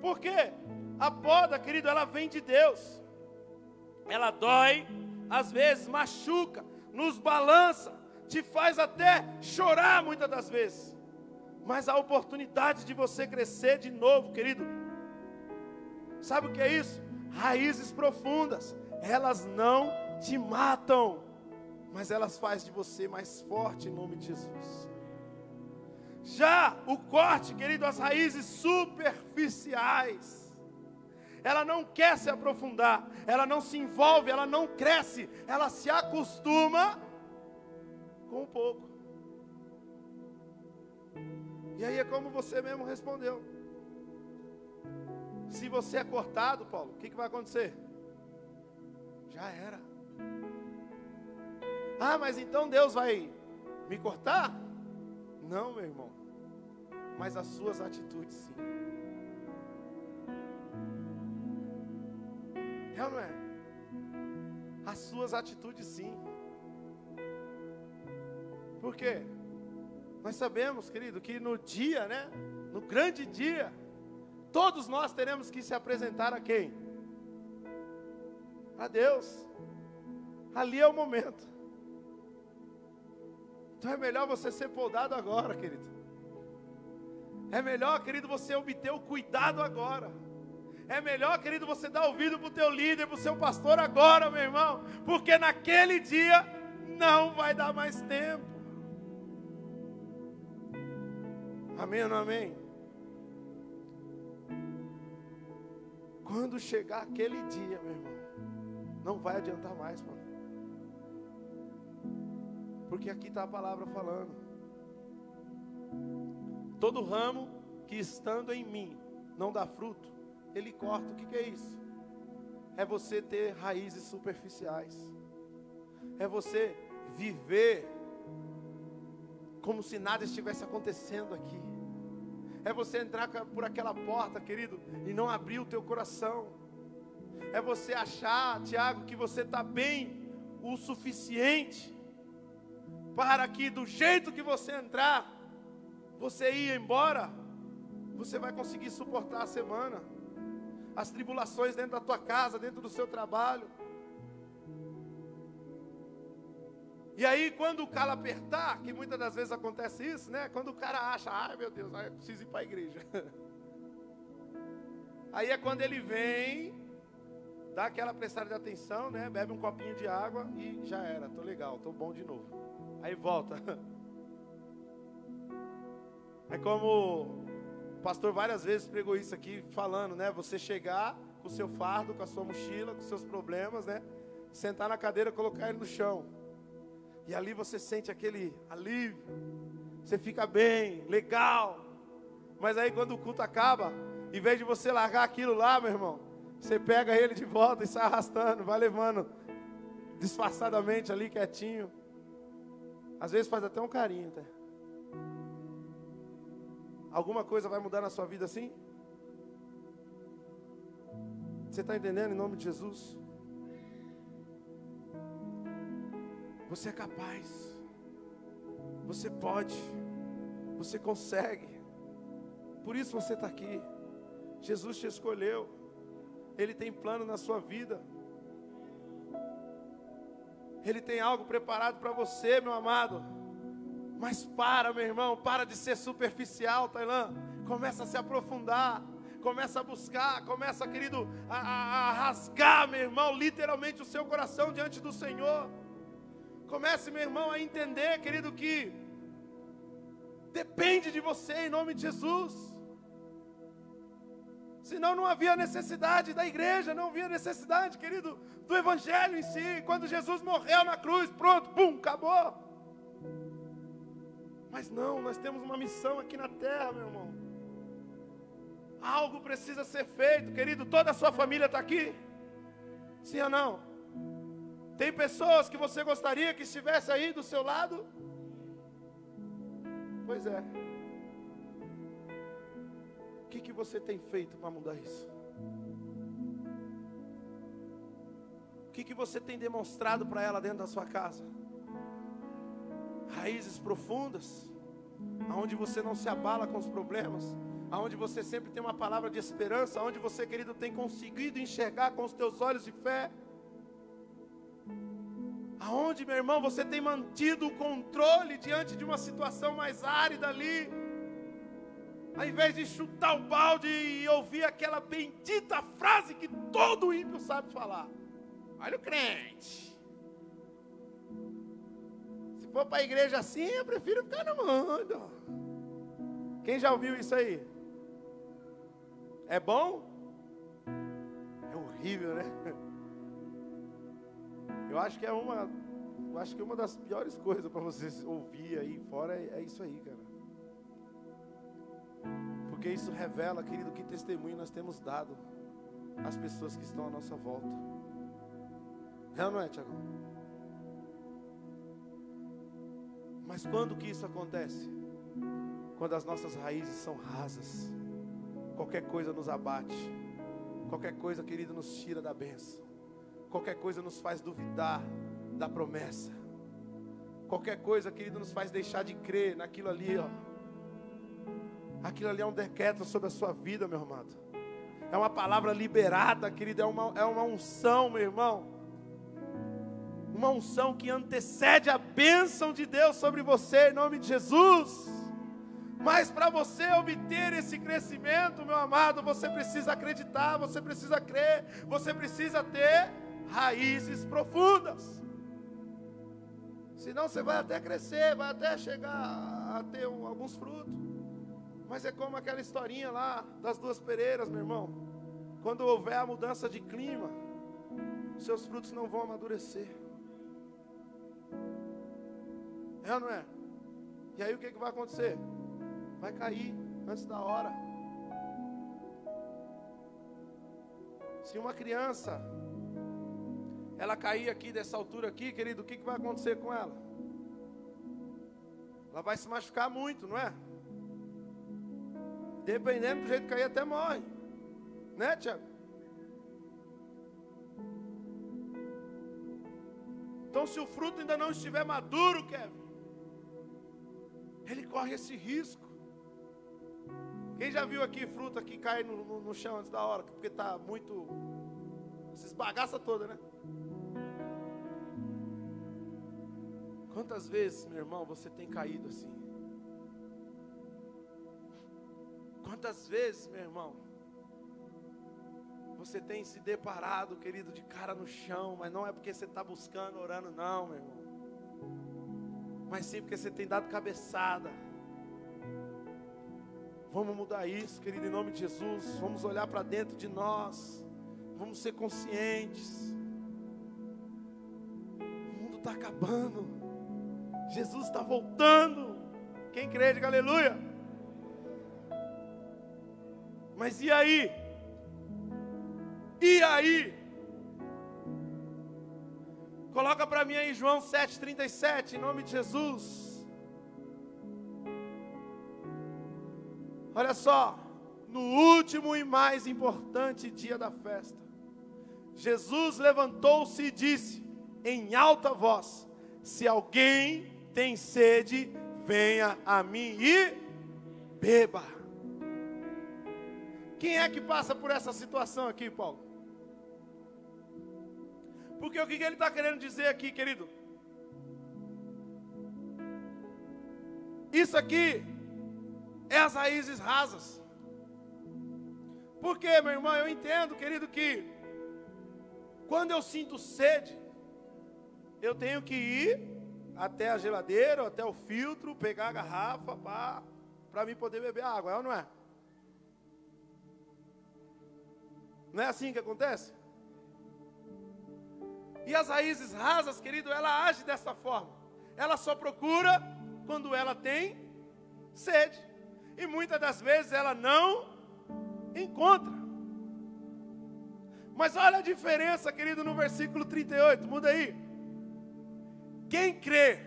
[0.00, 0.52] Por quê?
[0.98, 2.80] A poda, querido, ela vem de Deus.
[4.16, 4.86] Ela dói,
[5.30, 7.92] às vezes machuca, nos balança,
[8.26, 10.98] te faz até chorar muitas das vezes
[11.68, 14.64] mas a oportunidade de você crescer de novo, querido.
[16.22, 16.98] Sabe o que é isso?
[17.30, 21.22] Raízes profundas, elas não te matam,
[21.92, 24.88] mas elas fazem de você mais forte em nome de Jesus.
[26.36, 30.54] Já o corte, querido, as raízes superficiais,
[31.42, 37.00] ela não quer se aprofundar, ela não se envolve, ela não cresce, ela se acostuma
[38.28, 38.90] com um pouco.
[41.78, 43.42] E aí é como você mesmo respondeu.
[45.48, 47.72] Se você é cortado, Paulo, o que, que vai acontecer?
[49.30, 49.80] Já era.
[51.98, 53.32] Ah, mas então Deus vai
[53.88, 54.52] me cortar?
[55.42, 56.17] Não, meu irmão.
[57.18, 58.54] Mas as suas atitudes sim.
[62.96, 63.30] É ou não é?
[64.86, 66.14] As suas atitudes sim.
[68.80, 69.22] Por quê?
[70.22, 72.28] Nós sabemos, querido, que no dia, né?
[72.72, 73.72] No grande dia,
[74.52, 76.72] todos nós teremos que se apresentar a quem?
[78.78, 79.46] A Deus.
[80.54, 81.46] Ali é o momento.
[83.78, 85.86] Então é melhor você ser podado agora, querido.
[87.50, 90.10] É melhor, querido, você obter o cuidado agora.
[90.88, 94.30] É melhor, querido, você dar ouvido para o teu líder, para o seu pastor agora,
[94.30, 94.82] meu irmão.
[95.04, 96.46] Porque naquele dia
[96.98, 98.46] não vai dar mais tempo.
[101.78, 102.56] Amém ou não amém?
[106.24, 108.12] Quando chegar aquele dia, meu irmão,
[109.04, 110.18] não vai adiantar mais, mano.
[112.88, 114.30] Porque aqui está a palavra falando.
[116.80, 117.48] Todo ramo
[117.86, 118.96] que estando em mim
[119.36, 120.08] não dá fruto,
[120.54, 121.06] ele corta.
[121.10, 121.78] O que, que é isso?
[122.78, 124.96] é você ter raízes superficiais.
[126.16, 126.76] É você
[127.16, 127.88] viver
[129.60, 131.60] como se nada estivesse acontecendo aqui.
[132.64, 136.46] É você entrar por aquela porta, querido, e não abrir o teu coração.
[137.52, 140.30] É você achar, Tiago, que você está bem
[140.62, 141.92] o suficiente
[143.16, 145.28] para que do jeito que você entrar,
[146.18, 147.30] você ir embora,
[148.16, 150.02] você vai conseguir suportar a semana,
[150.96, 153.68] as tribulações dentro da tua casa, dentro do seu trabalho.
[157.16, 160.48] E aí, quando o calo apertar, que muitas das vezes acontece isso, né?
[160.48, 163.00] Quando o cara acha, ai meu Deus, eu preciso ir para a igreja.
[165.32, 166.74] Aí é quando ele vem,
[167.74, 169.28] dá aquela prestada de atenção, né?
[169.28, 172.46] Bebe um copinho de água e já era, tô legal, tô bom de novo.
[173.02, 173.56] Aí volta.
[176.50, 177.46] É como
[177.98, 180.30] o pastor várias vezes pregou isso aqui, falando, né?
[180.30, 184.02] Você chegar com o seu fardo, com a sua mochila, com seus problemas, né?
[184.52, 186.24] Sentar na cadeira, colocar ele no chão.
[187.26, 189.22] E ali você sente aquele alívio.
[190.02, 191.84] Você fica bem, legal.
[192.58, 193.92] Mas aí quando o culto acaba,
[194.32, 196.20] em vez de você largar aquilo lá, meu irmão,
[196.58, 199.26] você pega ele de volta e sai arrastando, vai levando
[200.18, 201.92] disfarçadamente ali, quietinho.
[203.20, 204.42] Às vezes faz até um carinho, tá?
[207.10, 208.72] Alguma coisa vai mudar na sua vida assim?
[211.70, 213.16] Você está entendendo em nome de Jesus?
[216.68, 217.46] Você é capaz.
[219.06, 219.76] Você pode.
[220.76, 221.68] Você consegue.
[222.84, 223.82] Por isso você está aqui.
[224.60, 225.68] Jesus te escolheu.
[226.56, 228.00] Ele tem plano na sua vida.
[230.84, 233.22] Ele tem algo preparado para você, meu amado.
[234.18, 237.32] Mas para, meu irmão, para de ser superficial, Tailã.
[237.66, 239.02] Começa a se aprofundar.
[239.40, 244.72] Começa a buscar, começa, querido, a, a, a rasgar, meu irmão, literalmente o seu coração
[244.72, 245.70] diante do Senhor.
[246.66, 248.92] Comece, meu irmão, a entender, querido, que
[250.52, 252.54] depende de você em nome de Jesus.
[254.82, 259.82] Senão não havia necessidade da igreja, não havia necessidade, querido, do evangelho em si.
[259.86, 262.67] Quando Jesus morreu na cruz, pronto, pum, acabou.
[264.70, 267.28] Mas não, nós temos uma missão aqui na terra, meu irmão.
[269.00, 270.84] Algo precisa ser feito, querido.
[270.84, 272.14] Toda a sua família está aqui?
[273.22, 273.80] Sim ou não?
[274.96, 278.04] Tem pessoas que você gostaria que estivesse aí do seu lado?
[280.26, 280.62] Pois é.
[283.44, 285.26] O que, que você tem feito para mudar isso?
[288.88, 291.44] O que, que você tem demonstrado para ela dentro da sua casa?
[293.28, 294.70] Raízes profundas,
[295.48, 297.56] aonde você não se abala com os problemas,
[297.90, 302.24] aonde você sempre tem uma palavra de esperança, aonde você, querido, tem conseguido enxergar com
[302.24, 303.30] os teus olhos de fé.
[305.80, 310.90] Aonde, meu irmão, você tem mantido o controle diante de uma situação mais árida ali.
[312.36, 317.72] Ao invés de chutar o balde e ouvir aquela bendita frase que todo ímpio sabe
[317.72, 318.08] falar.
[318.80, 319.97] Olha o crente
[322.68, 325.30] for para a igreja assim, eu prefiro ficar no mundo.
[326.64, 327.66] Quem já ouviu isso aí?
[329.46, 330.02] É bom?
[331.72, 332.44] É horrível, né?
[334.90, 335.68] Eu acho que é uma,
[336.30, 339.82] eu acho que uma das piores coisas para vocês ouvir aí fora é, é isso
[339.82, 340.16] aí, cara.
[342.70, 345.36] Porque isso revela, querido, que testemunho nós temos dado
[346.24, 347.66] às pessoas que estão à nossa volta.
[349.36, 349.90] É ou não é, Tiago?
[353.48, 354.88] Mas quando que isso acontece?
[355.96, 357.90] Quando as nossas raízes são rasas.
[358.76, 359.96] Qualquer coisa nos abate.
[360.90, 362.82] Qualquer coisa, querido, nos tira da benção.
[363.50, 365.02] Qualquer coisa nos faz duvidar
[365.54, 366.30] da promessa.
[367.48, 370.28] Qualquer coisa, querido, nos faz deixar de crer naquilo ali, ó.
[372.04, 374.28] Aquilo ali é um decreto sobre a sua vida, meu amado.
[375.10, 376.82] É uma palavra liberada, querido.
[376.82, 378.77] É uma, é uma unção, meu irmão
[380.34, 385.08] uma unção que antecede a bênção de Deus sobre você, em nome de Jesus.
[385.98, 392.14] Mas para você obter esse crescimento, meu amado, você precisa acreditar, você precisa crer, você
[392.14, 393.10] precisa ter
[393.48, 395.20] raízes profundas.
[396.94, 400.92] Senão você vai até crescer, vai até chegar a ter um, alguns frutos.
[401.88, 404.92] Mas é como aquela historinha lá das duas pereiras, meu irmão.
[405.62, 407.30] Quando houver a mudança de clima,
[408.38, 409.88] seus frutos não vão amadurecer.
[413.04, 413.44] É ou não é?
[414.36, 415.36] E aí o que, que vai acontecer?
[416.20, 416.74] Vai cair
[417.06, 417.72] antes da hora.
[421.42, 422.40] Se uma criança
[423.98, 426.96] ela cair aqui dessa altura aqui, querido, o que, que vai acontecer com ela?
[429.12, 430.52] Ela vai se machucar muito, não é?
[432.64, 434.22] Dependendo do jeito que cair, até morre.
[435.16, 435.67] Né, Tiago?
[440.48, 442.82] Então, se o fruto ainda não estiver maduro, Kevin,
[444.66, 445.86] ele corre esse risco.
[447.58, 450.46] Quem já viu aqui fruta que cai no, no, no chão antes da hora, porque
[450.46, 451.26] está muito.
[452.34, 453.38] se esbagaça toda, né?
[457.12, 459.32] Quantas vezes, meu irmão, você tem caído assim?
[462.64, 463.96] Quantas vezes, meu irmão,
[465.98, 469.64] você tem se deparado, querido, de cara no chão, mas não é porque você está
[469.64, 471.18] buscando, orando, não, meu irmão.
[472.88, 474.70] Mas sim porque você tem dado cabeçada.
[477.10, 479.18] Vamos mudar isso, querido, em nome de Jesus.
[479.18, 481.04] Vamos olhar para dentro de nós.
[481.56, 483.12] Vamos ser conscientes.
[485.18, 486.68] O mundo está acabando.
[487.70, 489.18] Jesus está voltando.
[489.72, 490.78] Quem crê, diga aleluia.
[493.76, 494.67] Mas e aí?
[496.40, 497.14] E aí?
[499.92, 503.46] Coloca para mim aí João 7,37, em nome de Jesus.
[507.14, 507.76] Olha só,
[508.28, 511.36] no último e mais importante dia da festa,
[512.36, 514.44] Jesus levantou-se e disse
[514.84, 516.08] em alta voz:
[516.42, 518.70] Se alguém tem sede,
[519.04, 520.54] venha a mim e
[521.40, 521.82] beba.
[523.98, 526.27] Quem é que passa por essa situação aqui, Paulo?
[528.80, 530.68] Porque o que ele está querendo dizer aqui, querido?
[534.52, 535.22] Isso aqui
[536.30, 537.62] é as raízes rasas.
[539.40, 541.44] Porque, meu irmão, eu entendo, querido, que
[542.88, 544.18] quando eu sinto sede,
[545.40, 546.58] eu tenho que ir
[546.96, 549.96] até a geladeira, até o filtro, pegar a garrafa
[550.90, 552.26] para mim poder beber água, é ou não é?
[555.72, 556.72] Não é assim que acontece?
[559.08, 561.70] E as raízes rasas, querido, ela age dessa forma.
[562.14, 563.22] Ela só procura
[563.66, 564.58] quando ela tem
[565.32, 565.82] sede
[566.36, 568.06] e muitas das vezes ela não
[568.94, 569.54] encontra.
[571.56, 574.76] Mas olha a diferença, querido, no versículo 38, muda aí.
[576.28, 576.98] Quem crê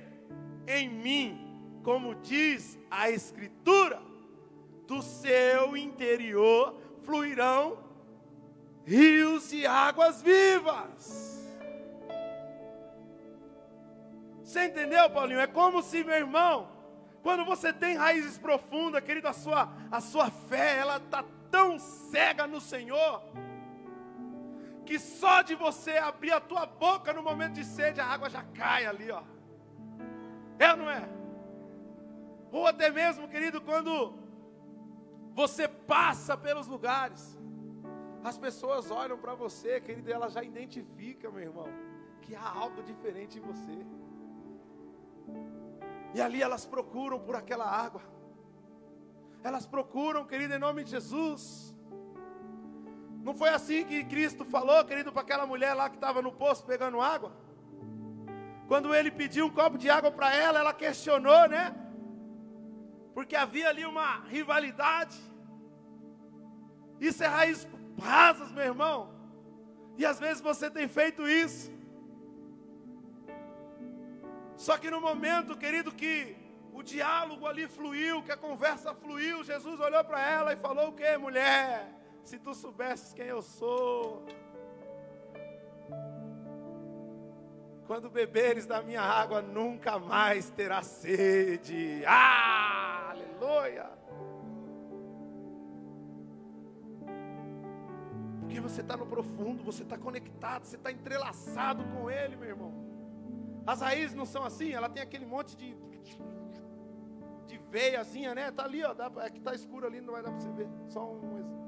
[0.66, 4.02] em mim, como diz a Escritura,
[4.88, 7.78] do seu interior fluirão
[8.84, 11.41] rios de águas vivas.
[14.52, 15.40] Você entendeu, Paulinho?
[15.40, 16.68] É como se, meu irmão,
[17.24, 22.46] quando você tem raízes profundas, querido, a sua, a sua fé, ela está tão cega
[22.46, 23.24] no Senhor,
[24.86, 28.44] que só de você abrir a tua boca no momento de sede, a água já
[28.44, 29.24] cai ali, ó.
[30.60, 31.08] É ou não é?
[32.52, 34.14] Ou até mesmo, querido, quando
[35.34, 37.40] você passa pelos lugares,
[38.22, 41.70] as pessoas olham para você, querido, e ela já identifica, meu irmão,
[42.22, 44.01] que há algo diferente em você.
[46.14, 48.02] E ali elas procuram por aquela água.
[49.44, 51.76] Elas procuram, querido, em nome de Jesus.
[53.24, 56.66] Não foi assim que Cristo falou, querido, para aquela mulher lá que estava no poço
[56.66, 57.32] pegando água?
[58.68, 61.76] Quando ele pediu um copo de água para ela, ela questionou, né?
[63.14, 65.18] Porque havia ali uma rivalidade.
[67.00, 67.68] Isso é raiz
[68.00, 69.14] rasas, meu irmão.
[69.98, 71.72] E às vezes você tem feito isso.
[74.56, 76.36] Só que no momento, querido, que
[76.74, 80.94] o diálogo ali fluiu, que a conversa fluiu, Jesus olhou para ela e falou: O
[80.94, 81.88] que, mulher?
[82.24, 84.26] Se tu soubesses quem eu sou.
[87.88, 92.04] Quando beberes da minha água, nunca mais terá sede.
[92.08, 93.90] Ah, aleluia.
[98.40, 102.81] Porque você está no profundo, você está conectado, você está entrelaçado com Ele, meu irmão.
[103.66, 105.76] As raízes não são assim, ela tem aquele monte de
[107.52, 108.50] de veiazinha, né?
[108.50, 110.70] Tá ali, ó, dá, é que tá escuro ali, não vai dar para você ver.
[110.88, 111.62] Só um exemplo.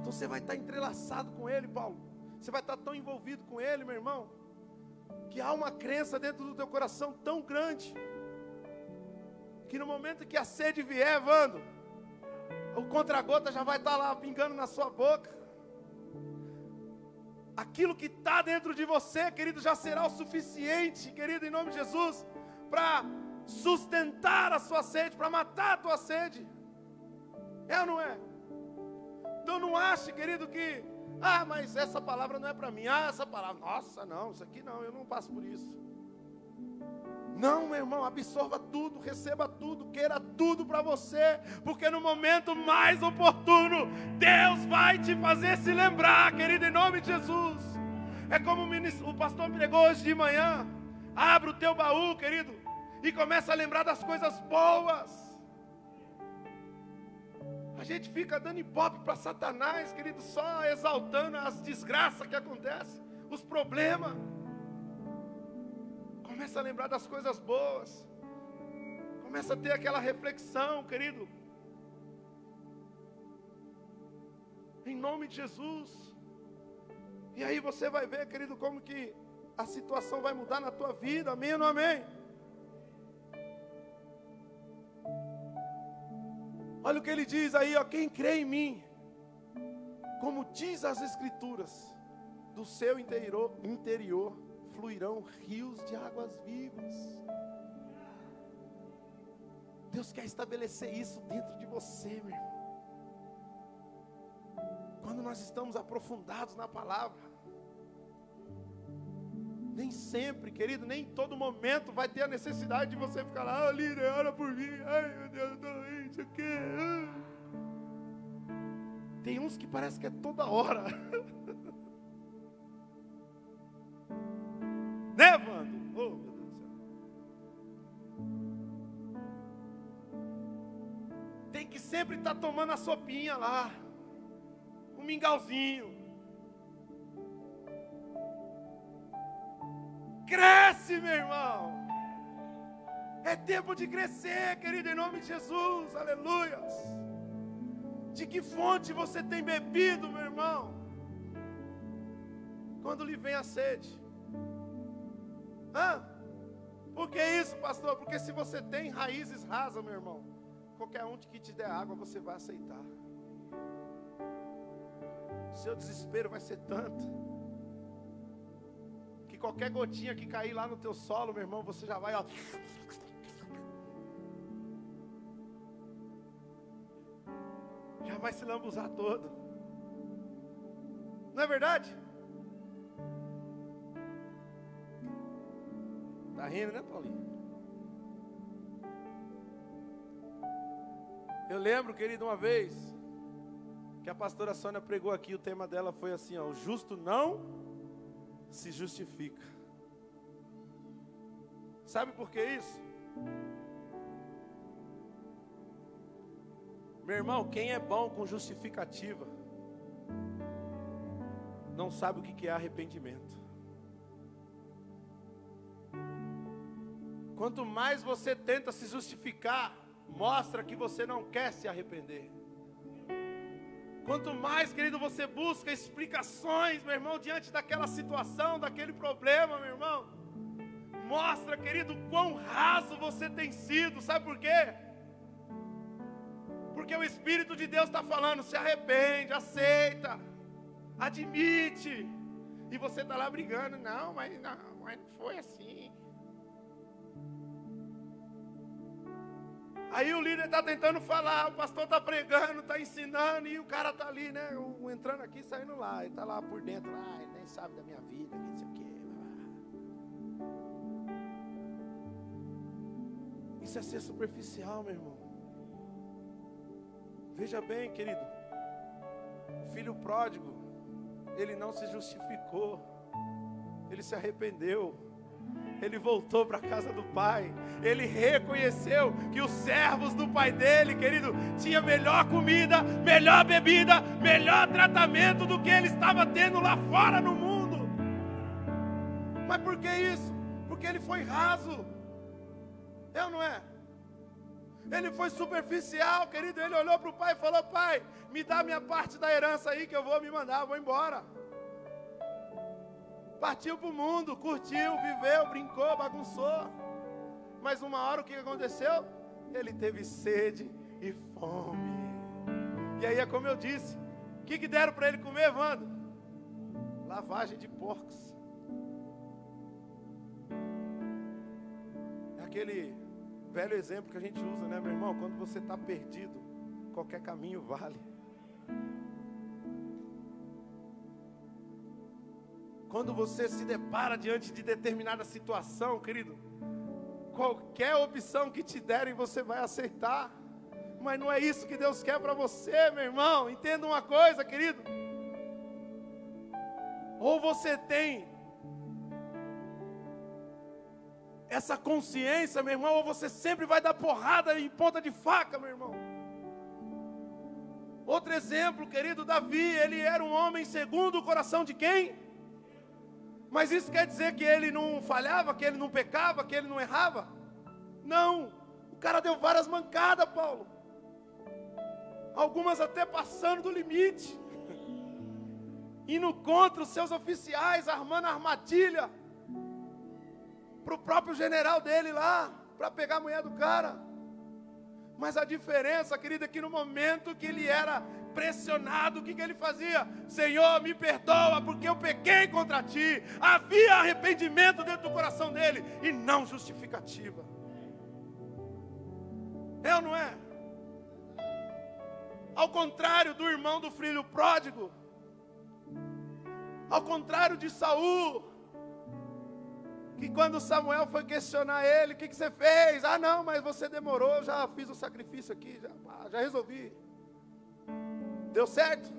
[0.00, 1.96] Então você vai estar entrelaçado com ele, Paulo.
[2.40, 4.30] Você vai estar tão envolvido com ele, meu irmão,
[5.30, 7.94] que há uma crença dentro do teu coração tão grande
[9.68, 11.60] que no momento que a sede vier, Vando,
[12.76, 15.30] o contra-gota já vai estar lá pingando na sua boca
[17.56, 21.76] aquilo que está dentro de você, querido, já será o suficiente, querido, em nome de
[21.76, 22.26] Jesus,
[22.70, 23.04] para
[23.46, 26.46] sustentar a sua sede, para matar a tua sede.
[27.68, 28.18] É ou não é?
[29.42, 30.84] Então não ache, querido, que
[31.20, 32.86] Ah, mas essa palavra não é para mim.
[32.86, 35.72] Ah, essa palavra, nossa, não, isso aqui não, eu não passo por isso.
[37.36, 43.02] Não, meu irmão, absorva tudo, receba tudo, queira tudo para você, porque no momento mais
[43.02, 43.86] oportuno,
[44.18, 47.62] Deus vai te fazer se lembrar, querido, em nome de Jesus.
[48.30, 50.66] É como o pastor pregou hoje de manhã.
[51.14, 52.54] Abra o teu baú, querido,
[53.02, 55.32] e começa a lembrar das coisas boas.
[57.76, 63.42] A gente fica dando ibope para Satanás, querido, só exaltando as desgraças que acontecem, os
[63.42, 64.16] problemas.
[66.42, 68.04] Começa a lembrar das coisas boas.
[69.22, 71.28] Começa a ter aquela reflexão, querido.
[74.84, 75.88] Em nome de Jesus.
[77.36, 79.14] E aí você vai ver, querido, como que
[79.56, 81.30] a situação vai mudar na tua vida.
[81.30, 82.04] Amém ou não amém?
[86.82, 88.84] Olha o que ele diz aí, ó, quem crê em mim,
[90.20, 91.72] como diz as escrituras,
[92.56, 94.41] do seu interior, interior
[94.74, 96.94] fluirão rios de águas vivas.
[99.90, 102.52] Deus quer estabelecer isso dentro de você, meu irmão.
[105.02, 107.32] Quando nós estamos aprofundados na palavra,
[109.74, 113.68] nem sempre, querido, nem em todo momento vai ter a necessidade de você ficar lá,
[113.68, 116.58] oh, líder, ora por mim, ai meu Deus, eu estou doente, quê?
[119.22, 120.84] Tem uns que parece que é toda hora.
[125.16, 125.76] né, Wando?
[125.94, 126.92] Oh, meu Deus do céu.
[131.52, 133.70] Tem que sempre estar tá tomando a sopinha lá,
[134.98, 135.88] um mingauzinho.
[140.26, 141.82] Cresce, meu irmão.
[143.24, 145.94] É tempo de crescer, querido, em nome de Jesus.
[145.94, 146.74] Aleluias.
[148.14, 150.74] De que fonte você tem bebido, meu irmão?
[152.82, 154.01] Quando lhe vem a sede.
[155.74, 156.04] Hã?
[156.94, 157.96] Por que isso, pastor?
[157.96, 160.24] Porque se você tem raízes rasas, meu irmão,
[160.76, 162.84] qualquer um que te der água, você vai aceitar.
[165.54, 167.22] Seu desespero vai ser tanto
[169.42, 172.24] qualquer gotinha que cair lá no teu solo, meu irmão, você já vai, ó.
[178.04, 179.28] Já vai se lambuzar todo.
[181.34, 181.90] Não é verdade?
[186.42, 187.24] Tá rindo, né, Paulinho?
[191.48, 192.74] Eu lembro, querido, uma vez
[194.02, 197.40] que a pastora Sônia pregou aqui, o tema dela foi assim, ó, o justo não
[198.50, 199.40] se justifica.
[201.86, 202.82] Sabe por que isso?
[207.04, 209.28] Meu irmão, quem é bom com justificativa,
[211.76, 213.40] não sabe o que é arrependimento.
[217.42, 219.76] Quanto mais você tenta se justificar,
[220.08, 222.30] mostra que você não quer se arrepender.
[224.08, 230.06] Quanto mais, querido, você busca explicações, meu irmão, diante daquela situação, daquele problema, meu irmão,
[231.14, 234.60] mostra, querido, quão raso você tem sido, sabe por quê?
[236.76, 240.12] Porque o Espírito de Deus está falando: se arrepende, aceita,
[240.96, 242.08] admite,
[242.70, 245.81] e você está lá brigando, não, mas não, mas não foi assim.
[249.92, 253.90] Aí o líder está tentando falar, o pastor está pregando, está ensinando, e o cara
[253.90, 254.48] está ali, né?
[254.90, 256.02] Entrando aqui, saindo lá.
[256.02, 258.72] Ele está lá por dentro, ah, ele nem sabe da minha vida, não sei o
[258.72, 258.82] quê.
[263.60, 265.18] Isso é ser superficial, meu irmão.
[267.34, 268.24] Veja bem, querido.
[269.66, 270.54] O filho pródigo,
[271.36, 272.80] ele não se justificou,
[273.90, 275.11] ele se arrependeu
[275.82, 277.52] ele voltou para a casa do pai.
[277.82, 284.68] Ele reconheceu que os servos do pai dele, querido, tinha melhor comida, melhor bebida, melhor
[284.68, 287.88] tratamento do que ele estava tendo lá fora no mundo.
[289.48, 290.32] Mas por que isso?
[290.68, 291.84] Porque ele foi raso.
[293.12, 293.60] Eu não é?
[294.90, 296.60] Ele foi superficial, querido.
[296.60, 299.86] Ele olhou para o pai e falou: Pai, me dá minha parte da herança aí
[299.86, 301.24] que eu vou me mandar, vou embora.
[303.42, 306.60] Partiu para o mundo, curtiu, viveu, brincou, bagunçou.
[307.60, 309.04] Mas uma hora o que aconteceu?
[309.52, 310.70] Ele teve sede
[311.00, 311.90] e fome.
[313.00, 313.98] E aí é como eu disse:
[314.40, 315.84] o que, que deram para ele comer, Wanda?
[317.08, 318.32] Lavagem de porcos.
[322.38, 322.94] É aquele
[323.50, 325.18] velho exemplo que a gente usa, né, meu irmão?
[325.18, 326.40] Quando você está perdido,
[326.94, 328.00] qualquer caminho vale.
[332.92, 336.38] Quando você se depara diante de determinada situação, querido,
[337.34, 340.30] qualquer opção que te derem, você vai aceitar.
[341.00, 343.48] Mas não é isso que Deus quer para você, meu irmão.
[343.48, 344.82] Entenda uma coisa, querido.
[347.18, 348.28] Ou você tem
[351.48, 355.70] essa consciência, meu irmão, ou você sempre vai dar porrada em ponta de faca, meu
[355.70, 355.94] irmão.
[358.04, 362.20] Outro exemplo, querido Davi, ele era um homem segundo o coração de quem?
[363.52, 366.80] Mas isso quer dizer que ele não falhava, que ele não pecava, que ele não
[366.80, 367.28] errava?
[368.02, 368.50] Não.
[368.90, 370.66] O cara deu várias mancadas, Paulo.
[372.34, 374.40] Algumas até passando do limite.
[376.08, 379.10] Indo contra os seus oficiais, armando armadilha
[380.82, 384.00] para o próprio general dele lá, para pegar a mulher do cara.
[385.18, 388.02] Mas a diferença, querida, é que no momento que ele era
[388.38, 390.06] pressionado, o que, que ele fazia?
[390.28, 393.22] Senhor, me perdoa, porque eu pequei contra ti.
[393.40, 397.44] Havia arrependimento dentro do coração dele e não justificativa.
[399.82, 400.36] É ou não é?
[402.54, 404.90] Ao contrário do irmão do filho pródigo,
[406.90, 408.52] ao contrário de Saul,
[410.18, 413.02] que quando Samuel foi questionar ele, o que, que você fez?
[413.02, 415.90] Ah, não, mas você demorou, já fiz o sacrifício aqui, já,
[416.30, 416.92] já resolvi.
[418.52, 419.10] Deu certo?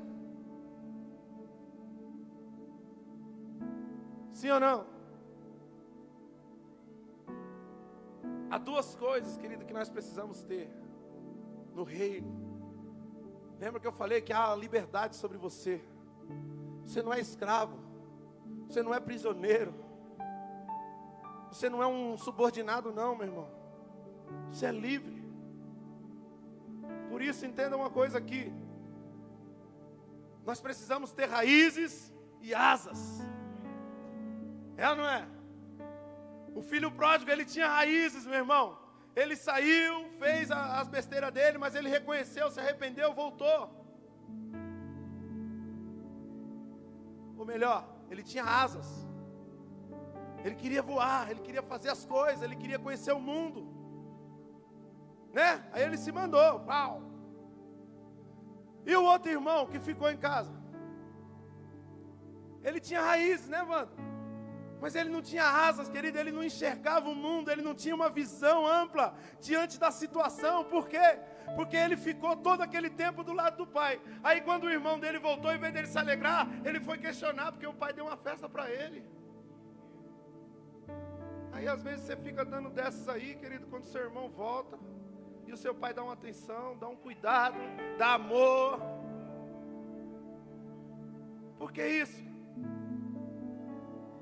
[4.32, 4.86] Sim ou não?
[8.50, 10.70] Há duas coisas, querido, que nós precisamos ter
[11.74, 12.32] no reino.
[13.60, 15.82] Lembra que eu falei que há liberdade sobre você.
[16.86, 17.80] Você não é escravo.
[18.68, 19.74] Você não é prisioneiro.
[21.52, 23.50] Você não é um subordinado, não, meu irmão.
[24.52, 25.24] Você é livre.
[27.10, 28.54] Por isso, entenda uma coisa aqui.
[30.46, 33.22] Nós precisamos ter raízes e asas.
[34.78, 35.26] É ou não é?
[36.56, 38.78] O filho pródigo, ele tinha raízes, meu irmão.
[39.16, 43.72] Ele saiu, fez as besteiras dele, mas ele reconheceu, se arrependeu, voltou.
[47.38, 48.88] Ou melhor, ele tinha asas.
[50.44, 53.62] Ele queria voar, ele queria fazer as coisas, ele queria conhecer o mundo.
[55.32, 55.64] Né?
[55.72, 57.13] Aí ele se mandou, pau.
[58.86, 60.54] E o outro irmão que ficou em casa?
[62.64, 63.92] Ele tinha raízes, né, mano?
[64.82, 68.10] Mas ele não tinha asas, querido, ele não enxergava o mundo, ele não tinha uma
[68.10, 70.66] visão ampla diante da situação.
[70.66, 71.20] Por quê?
[71.56, 74.02] Porque ele ficou todo aquele tempo do lado do pai.
[74.22, 77.66] Aí quando o irmão dele voltou, em vez dele se alegrar, ele foi questionar porque
[77.66, 79.06] o pai deu uma festa para ele.
[81.54, 84.78] Aí às vezes você fica dando dessas aí, querido, quando seu irmão volta
[85.54, 87.58] o seu pai dá uma atenção, dá um cuidado,
[87.98, 88.80] dá amor.
[91.58, 92.22] Por que isso?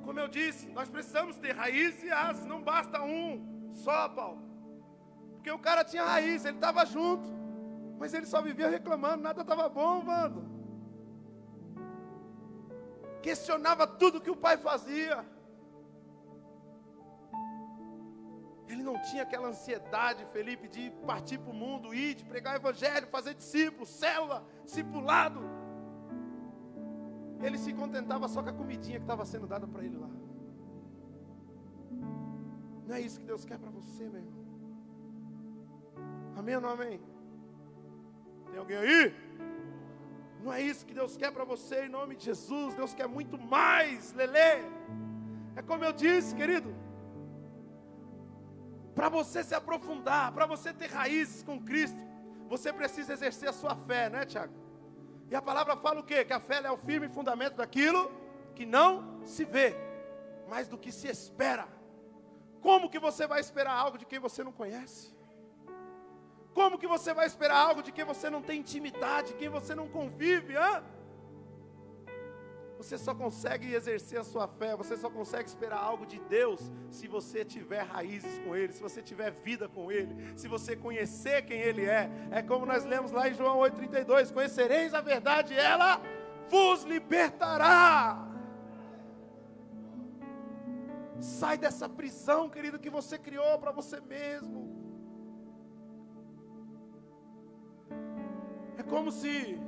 [0.04, 4.42] Como eu disse, nós precisamos ter raiz e asas, não basta um só, Paulo.
[5.36, 7.28] Porque o cara tinha raiz, ele estava junto,
[7.98, 10.50] mas ele só vivia reclamando, nada estava bom, mano.
[13.22, 15.26] Questionava tudo que o pai fazia.
[18.72, 22.58] Ele não tinha aquela ansiedade, Felipe, de partir para o mundo, ir, de pregar o
[22.58, 25.42] evangelho, fazer discípulo, célula, discipulado.
[27.42, 30.10] Ele se contentava só com a comidinha que estava sendo dada para ele lá.
[32.88, 34.46] Não é isso que Deus quer para você, meu irmão.
[36.38, 37.02] Amém ou não amém?
[38.50, 39.14] Tem alguém aí?
[40.44, 42.74] Não é isso que Deus quer para você, em nome de Jesus.
[42.74, 44.66] Deus quer muito mais, Lele.
[45.58, 46.81] É como eu disse, querido.
[49.02, 51.98] Para você se aprofundar, para você ter raízes com Cristo,
[52.48, 54.54] você precisa exercer a sua fé, né, Tiago?
[55.28, 56.24] E a palavra fala o quê?
[56.24, 58.12] Que a fé é o firme fundamento daquilo
[58.54, 59.76] que não se vê,
[60.48, 61.68] mas do que se espera.
[62.62, 65.12] Como que você vai esperar algo de quem você não conhece?
[66.54, 69.88] Como que você vai esperar algo de quem você não tem intimidade, quem você não
[69.88, 70.84] convive, hã?
[72.82, 76.60] Você só consegue exercer a sua fé, você só consegue esperar algo de Deus
[76.90, 81.44] se você tiver raízes com Ele, se você tiver vida com Ele, se você conhecer
[81.44, 82.10] quem Ele é.
[82.32, 86.02] É como nós lemos lá em João 8,32: Conhecereis a verdade, ela
[86.50, 88.28] vos libertará.
[91.20, 94.60] Sai dessa prisão, querido, que você criou para você mesmo.
[98.76, 99.60] É como se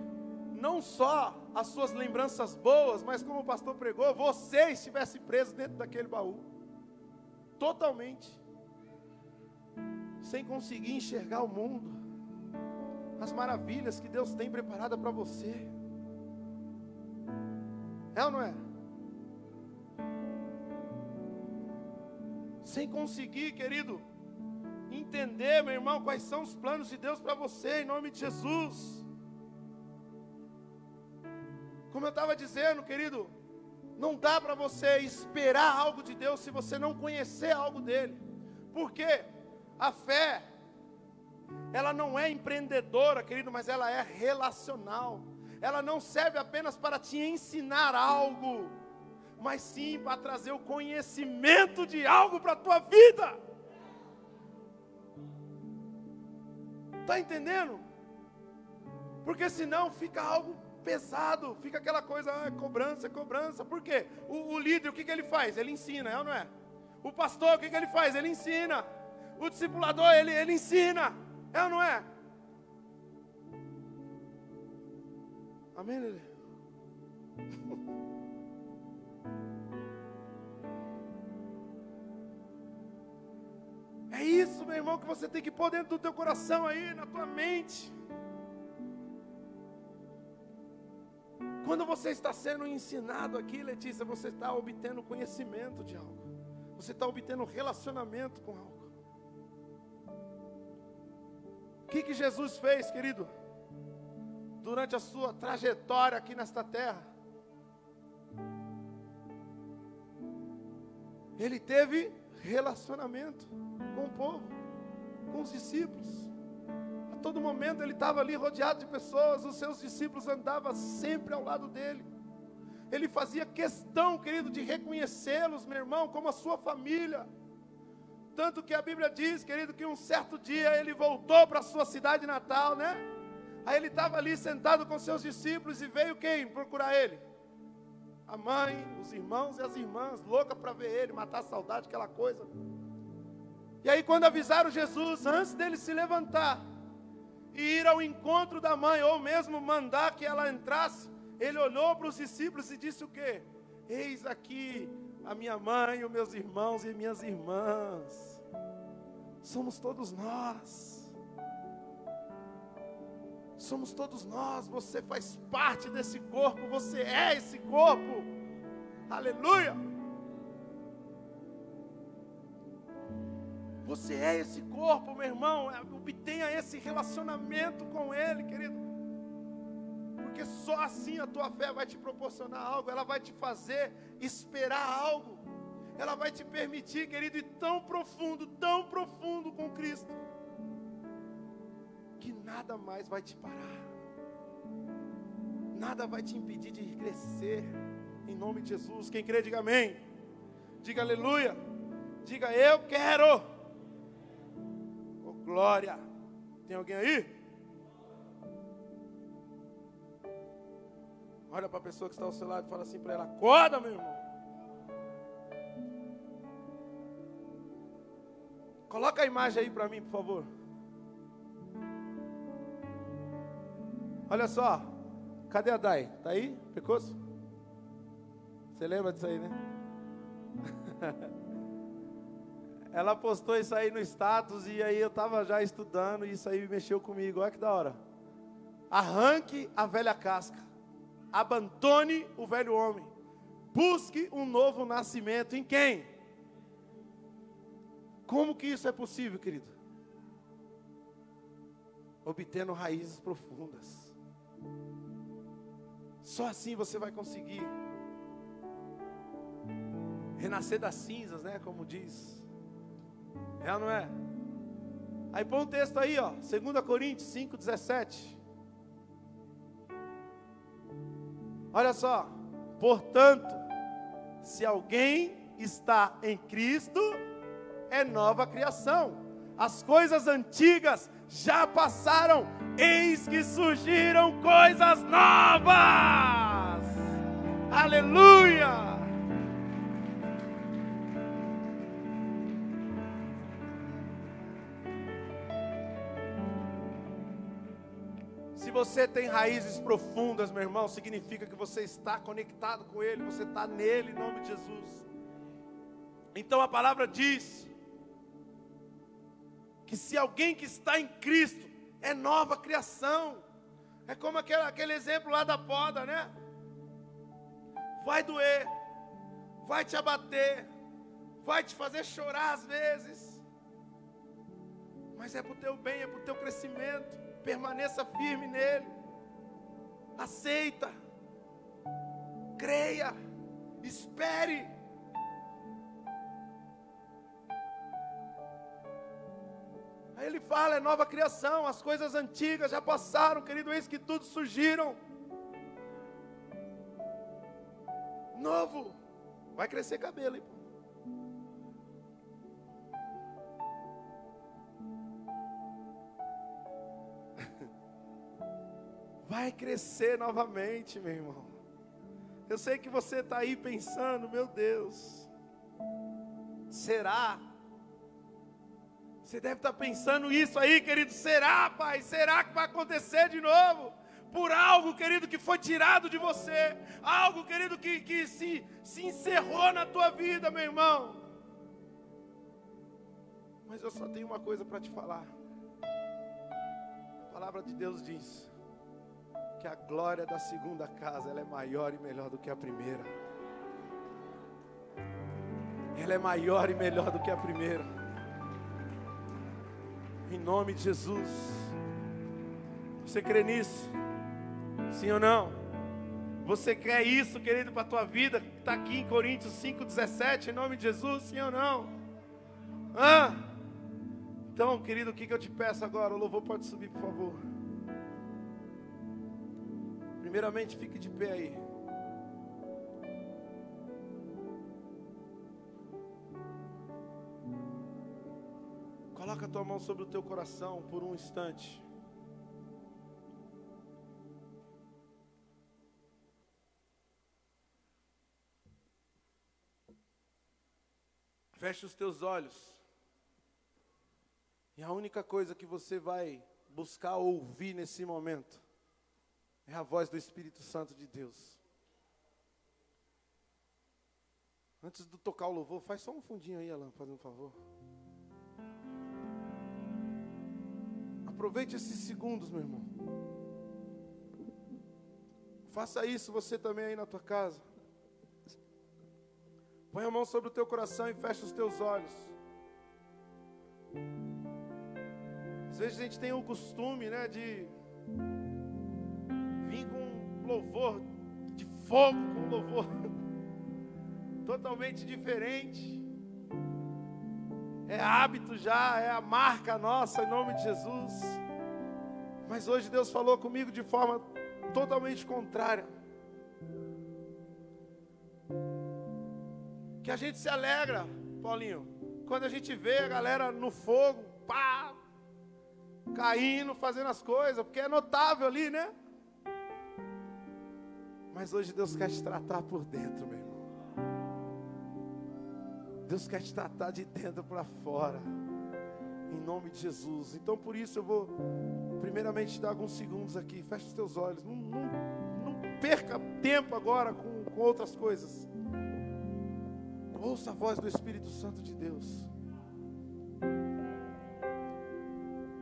[0.55, 5.77] não só as suas lembranças boas, mas como o pastor pregou, você estivesse preso dentro
[5.77, 6.39] daquele baú,
[7.59, 8.29] totalmente,
[10.21, 11.91] sem conseguir enxergar o mundo,
[13.21, 15.67] as maravilhas que Deus tem preparada para você.
[18.15, 18.53] É ou não é?
[22.63, 24.01] Sem conseguir, querido,
[24.91, 29.02] entender, meu irmão, quais são os planos de Deus para você, em nome de Jesus.
[31.93, 33.29] Como eu estava dizendo, querido,
[34.03, 38.17] não dá para você esperar algo de Deus se você não conhecer algo dele.
[38.73, 39.23] Porque
[39.77, 40.41] a fé,
[41.71, 45.21] ela não é empreendedora, querido, mas ela é relacional.
[45.61, 48.71] Ela não serve apenas para te ensinar algo,
[49.39, 53.39] mas sim para trazer o conhecimento de algo para a tua vida.
[57.01, 57.79] Está entendendo?
[59.23, 63.65] Porque senão fica algo pesado, fica aquela coisa, ah, cobrança, cobrança.
[63.65, 64.05] Por quê?
[64.27, 65.57] O, o líder, o que, que ele faz?
[65.57, 66.47] Ele ensina, é ou não é?
[67.03, 68.15] O pastor, o que, que ele faz?
[68.15, 68.85] Ele ensina.
[69.39, 71.13] O discipulador, ele, ele ensina,
[71.51, 72.03] é ou não é?
[75.75, 76.21] Amém, Lili?
[84.15, 87.05] É isso, meu irmão, que você tem que pôr dentro do teu coração aí, na
[87.05, 87.91] tua mente.
[91.65, 96.23] Quando você está sendo ensinado aqui, Letícia, você está obtendo conhecimento de algo.
[96.75, 98.83] Você está obtendo relacionamento com algo.
[101.83, 103.27] O que, que Jesus fez, querido?
[104.61, 107.05] Durante a sua trajetória aqui nesta terra.
[111.39, 113.47] Ele teve relacionamento
[113.95, 114.47] com o povo,
[115.31, 116.32] com os discípulos
[117.25, 121.67] todo momento ele estava ali rodeado de pessoas, os seus discípulos andavam sempre ao lado
[121.75, 122.03] dele.
[122.95, 127.21] Ele fazia questão, querido, de reconhecê-los, meu irmão, como a sua família.
[128.35, 131.85] Tanto que a Bíblia diz, querido, que um certo dia ele voltou para a sua
[131.85, 132.91] cidade natal, né?
[133.65, 137.17] Aí ele estava ali sentado com seus discípulos e veio quem procurar ele?
[138.27, 142.09] A mãe, os irmãos e as irmãs, louca para ver ele, matar a saudade, aquela
[142.21, 142.45] coisa.
[143.83, 146.55] E aí, quando avisaram Jesus, antes dele se levantar,
[147.53, 152.07] e ir ao encontro da mãe, ou mesmo mandar que ela entrasse, ele olhou para
[152.07, 153.41] os discípulos e disse o quê?
[153.89, 154.89] Eis aqui
[155.25, 158.41] a minha mãe, os meus irmãos e minhas irmãs.
[159.41, 161.13] Somos todos nós.
[163.57, 164.67] Somos todos nós.
[164.67, 166.67] Você faz parte desse corpo.
[166.67, 168.23] Você é esse corpo.
[169.09, 169.92] Aleluia.
[173.85, 175.69] Você é esse corpo, meu irmão.
[175.71, 178.75] É, obtenha esse relacionamento com Ele, querido.
[180.23, 184.85] Porque só assim a tua fé vai te proporcionar algo, ela vai te fazer esperar
[184.99, 185.37] algo.
[185.97, 190.11] Ela vai te permitir, querido, ir tão profundo, tão profundo com Cristo,
[192.19, 193.83] que nada mais vai te parar.
[195.77, 197.63] Nada vai te impedir de crescer.
[198.27, 199.09] Em nome de Jesus.
[199.09, 199.97] Quem crê, diga amém.
[200.81, 201.55] Diga aleluia.
[202.25, 203.52] Diga eu quero.
[205.43, 205.99] Glória.
[206.67, 207.43] Tem alguém aí?
[211.51, 213.79] Olha para a pessoa que está ao seu lado e fala assim para ela: Acorda,
[213.79, 214.13] meu irmão.
[218.89, 220.45] Coloca a imagem aí para mim, por favor.
[224.29, 224.81] Olha só.
[225.49, 226.11] Cadê a Dai?
[226.23, 226.57] Tá aí?
[226.73, 227.15] Pecoso?
[228.73, 229.49] Você lembra disso aí, né?
[232.93, 236.67] Ela postou isso aí no status e aí eu estava já estudando e isso aí
[236.67, 237.39] mexeu comigo.
[237.39, 237.95] Olha que da hora.
[238.89, 240.63] Arranque a velha casca.
[241.31, 243.03] Abandone o velho homem.
[243.73, 246.05] Busque um novo nascimento em quem?
[248.27, 249.65] Como que isso é possível, querido?
[252.23, 254.15] Obtendo raízes profundas.
[256.21, 257.63] Só assim você vai conseguir
[260.37, 261.57] renascer das cinzas, né?
[261.57, 262.42] Como diz
[263.63, 264.07] é ou não é?
[265.31, 268.37] Aí põe um texto aí, ó, 2 Coríntios 5, 17.
[271.73, 272.29] Olha só,
[272.79, 273.55] portanto,
[274.43, 276.99] se alguém está em Cristo,
[277.89, 279.17] é nova criação.
[279.57, 282.45] As coisas antigas já passaram,
[282.77, 285.73] eis que surgiram coisas novas.
[287.71, 288.92] Aleluia!
[298.83, 303.65] Você tem raízes profundas, meu irmão, significa que você está conectado com Ele, você está
[303.65, 305.05] nele, em nome de Jesus.
[306.35, 307.65] Então a palavra diz
[309.85, 311.65] que se alguém que está em Cristo
[312.01, 313.41] é nova criação,
[314.05, 316.29] é como aquele, aquele exemplo lá da poda, né?
[318.03, 318.67] Vai doer,
[319.65, 320.67] vai te abater,
[321.45, 323.41] vai te fazer chorar às vezes,
[325.17, 327.22] mas é para o teu bem, é para o teu crescimento.
[327.43, 328.87] Permaneça firme nele,
[330.17, 330.89] aceita,
[332.57, 333.13] creia,
[333.81, 334.65] espere.
[340.15, 344.23] Aí ele fala: é nova criação, as coisas antigas já passaram, querido, eis que tudo
[344.23, 344.95] surgiram.
[348.37, 348.95] Novo,
[349.55, 350.52] vai crescer cabelo, hein?
[359.33, 361.43] Vai crescer novamente, meu irmão.
[362.47, 365.27] Eu sei que você está aí pensando, meu Deus,
[366.69, 367.39] será?
[369.23, 371.11] Você deve estar pensando isso aí, querido.
[371.11, 372.03] Será, pai?
[372.03, 373.91] Será que vai acontecer de novo?
[374.31, 376.77] Por algo, querido, que foi tirado de você.
[377.01, 380.97] Algo, querido, que, que se, se encerrou na tua vida, meu irmão.
[383.65, 385.25] Mas eu só tenho uma coisa para te falar.
[385.81, 388.52] A palavra de Deus diz
[389.59, 393.03] que a glória da segunda casa ela é maior e melhor do que a primeira.
[395.97, 397.85] Ela é maior e melhor do que a primeira.
[400.31, 401.29] Em nome de Jesus.
[403.05, 403.89] Você crê nisso?
[404.91, 405.51] Sim ou não?
[406.45, 408.43] Você quer isso, querido, para a tua vida?
[408.59, 411.87] Está aqui em Coríntios 5,17, em nome de Jesus, sim ou não?
[412.95, 413.33] Ah!
[414.53, 416.13] Então, querido, o que, que eu te peço agora?
[416.13, 417.33] O louvor pode subir, por favor.
[420.33, 421.53] Primeiramente, fique de pé aí.
[429.13, 431.79] Coloca a tua mão sobre o teu coração por um instante.
[441.51, 442.75] Feche os teus olhos.
[444.75, 448.62] E a única coisa que você vai buscar ouvir nesse momento
[449.67, 451.59] é a voz do Espírito Santo de Deus.
[454.81, 457.53] Antes de tocar o louvor, faz só um fundinho aí, Alan, fazendo um favor.
[461.25, 462.83] Aproveite esses segundos, meu irmão.
[465.71, 467.61] Faça isso você também aí na tua casa.
[469.91, 472.13] Põe a mão sobre o teu coração e fecha os teus olhos.
[475.69, 477.67] Às vezes a gente tem o costume, né, de
[480.53, 481.01] louvor
[481.55, 482.85] de fogo, com louvor
[484.45, 486.03] totalmente diferente
[487.87, 491.13] é hábito já, é a marca nossa em nome de Jesus.
[492.49, 494.19] Mas hoje Deus falou comigo de forma
[494.73, 495.85] totalmente contrária.
[500.03, 501.05] Que a gente se alegra,
[501.41, 501.87] Paulinho,
[502.25, 504.93] quando a gente vê a galera no fogo, pá,
[506.15, 508.91] caindo, fazendo as coisas, porque é notável ali, né?
[511.33, 513.53] Mas hoje Deus quer te tratar por dentro, meu irmão.
[516.07, 518.21] Deus quer te tratar de dentro para fora.
[519.31, 520.35] Em nome de Jesus.
[520.35, 521.27] Então por isso eu vou
[522.01, 523.63] primeiramente dar alguns segundos aqui.
[523.63, 524.43] Feche os teus olhos.
[524.43, 524.81] Não, não,
[525.45, 528.47] não perca tempo agora com, com outras coisas.
[530.21, 532.25] Ouça a voz do Espírito Santo de Deus.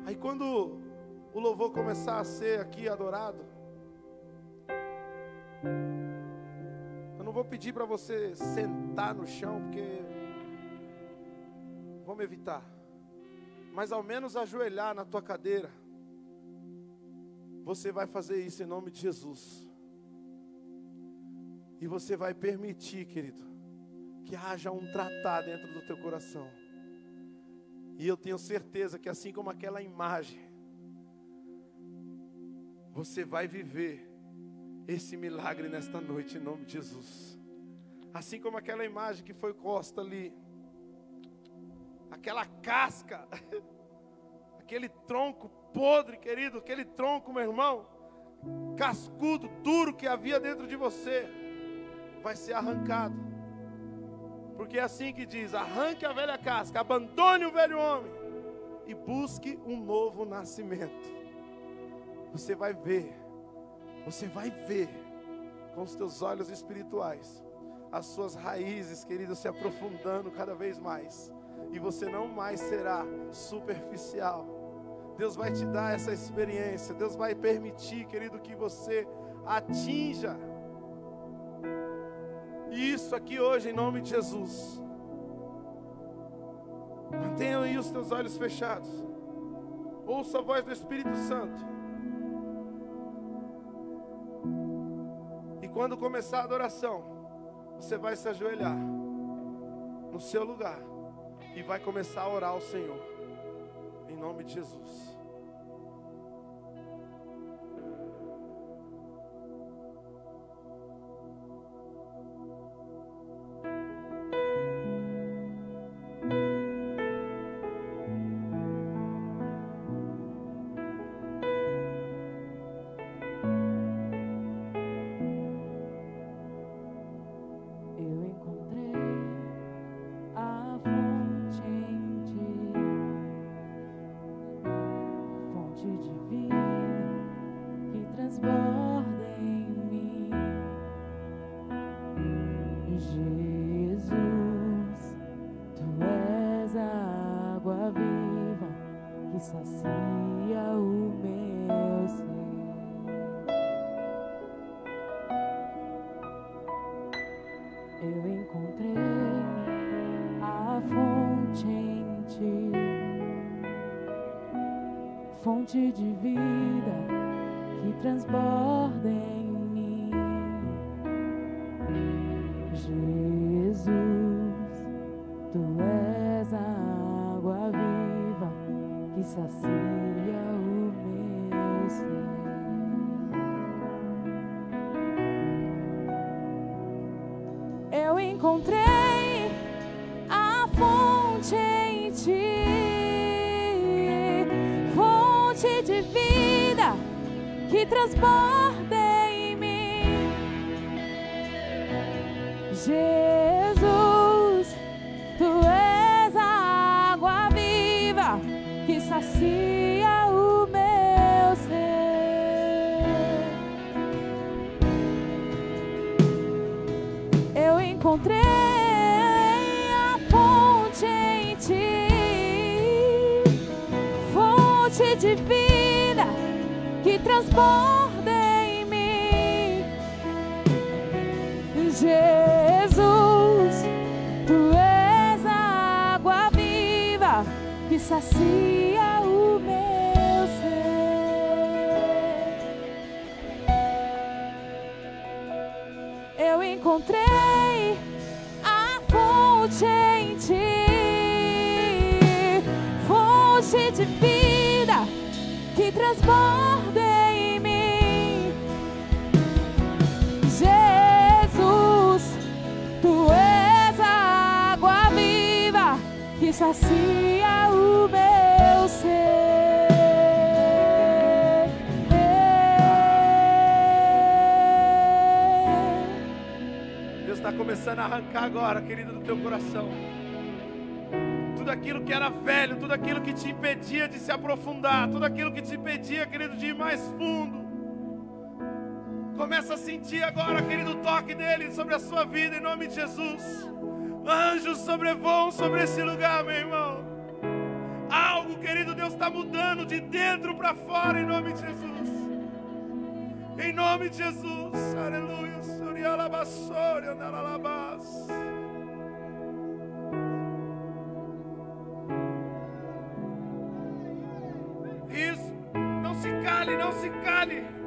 [0.06, 0.78] Aí quando
[1.34, 3.44] o louvor começar a ser aqui adorado,
[7.32, 10.02] não vou pedir para você sentar no chão, porque
[12.06, 12.62] vamos evitar.
[13.74, 15.72] Mas ao menos ajoelhar na tua cadeira.
[17.64, 19.66] Você vai fazer isso em nome de Jesus.
[21.80, 23.46] E você vai permitir, querido,
[24.26, 26.52] que haja um tratar dentro do teu coração.
[27.98, 30.42] E eu tenho certeza que assim como aquela imagem,
[32.92, 34.11] você vai viver
[34.88, 37.40] esse milagre nesta noite em nome de Jesus.
[38.14, 40.34] Assim como aquela imagem que foi costa ali
[42.12, 43.28] aquela casca,
[44.60, 47.88] aquele tronco podre, querido, aquele tronco, meu irmão,
[48.78, 51.28] cascudo, duro que havia dentro de você,
[52.22, 53.16] vai ser arrancado.
[54.56, 58.12] Porque é assim que diz: arranque a velha casca, abandone o velho homem
[58.86, 61.10] e busque um novo nascimento.
[62.34, 63.14] Você vai ver,
[64.06, 64.90] você vai ver
[65.74, 67.44] com os teus olhos espirituais
[67.92, 71.32] as suas raízes, querido, se aprofundando cada vez mais
[71.72, 74.46] e você não mais será superficial.
[75.18, 79.06] Deus vai te dar essa experiência, Deus vai permitir, querido, que você
[79.46, 80.38] atinja
[82.72, 84.82] isso aqui hoje em nome de Jesus.
[87.12, 88.90] Mantenham aí os teus olhos fechados.
[90.06, 91.62] Ouça a voz do Espírito Santo.
[95.82, 97.04] Quando começar a adoração,
[97.76, 98.78] você vai se ajoelhar
[100.12, 100.78] no seu lugar
[101.56, 103.04] e vai começar a orar ao Senhor.
[104.08, 105.11] Em nome de Jesus.
[278.52, 279.90] Agora, querido, do teu coração.
[281.56, 285.54] Tudo aquilo que era velho, tudo aquilo que te impedia de se aprofundar, tudo aquilo
[285.54, 287.62] que te impedia, querido, de ir mais fundo.
[289.38, 292.96] Começa a sentir agora, querido, o toque dele sobre a sua vida, em nome de
[292.96, 293.70] Jesus.
[294.28, 297.06] Anjos sobrevoam sobre esse lugar, meu irmão.
[298.10, 302.21] Algo, querido Deus, está mudando de dentro para fora, em nome de Jesus.
[303.64, 305.42] Em nome de Jesus, aleluia.
[315.12, 315.54] Isso,
[316.02, 317.81] não se cale, não se cale.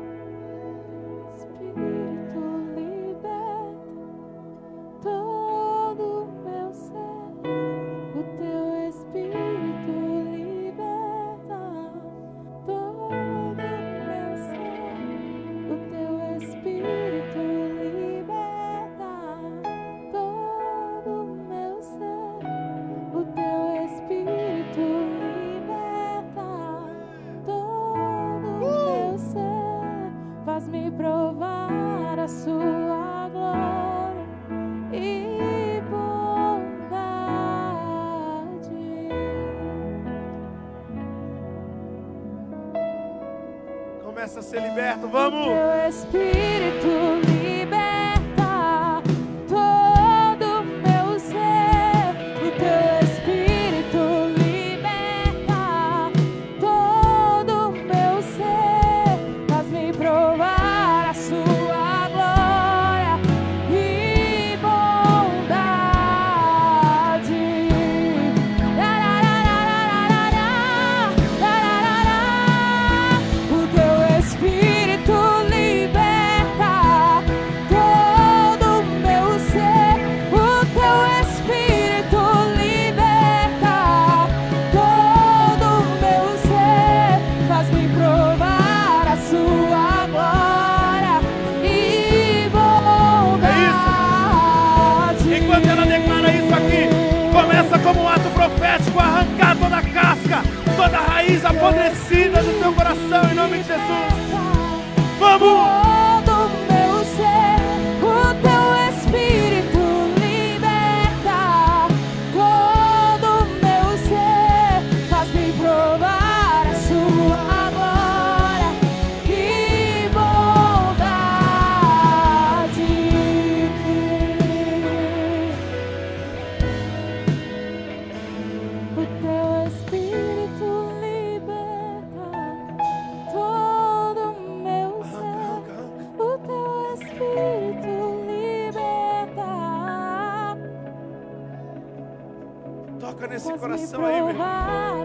[143.34, 145.04] Nesse coração aí, meu irmão.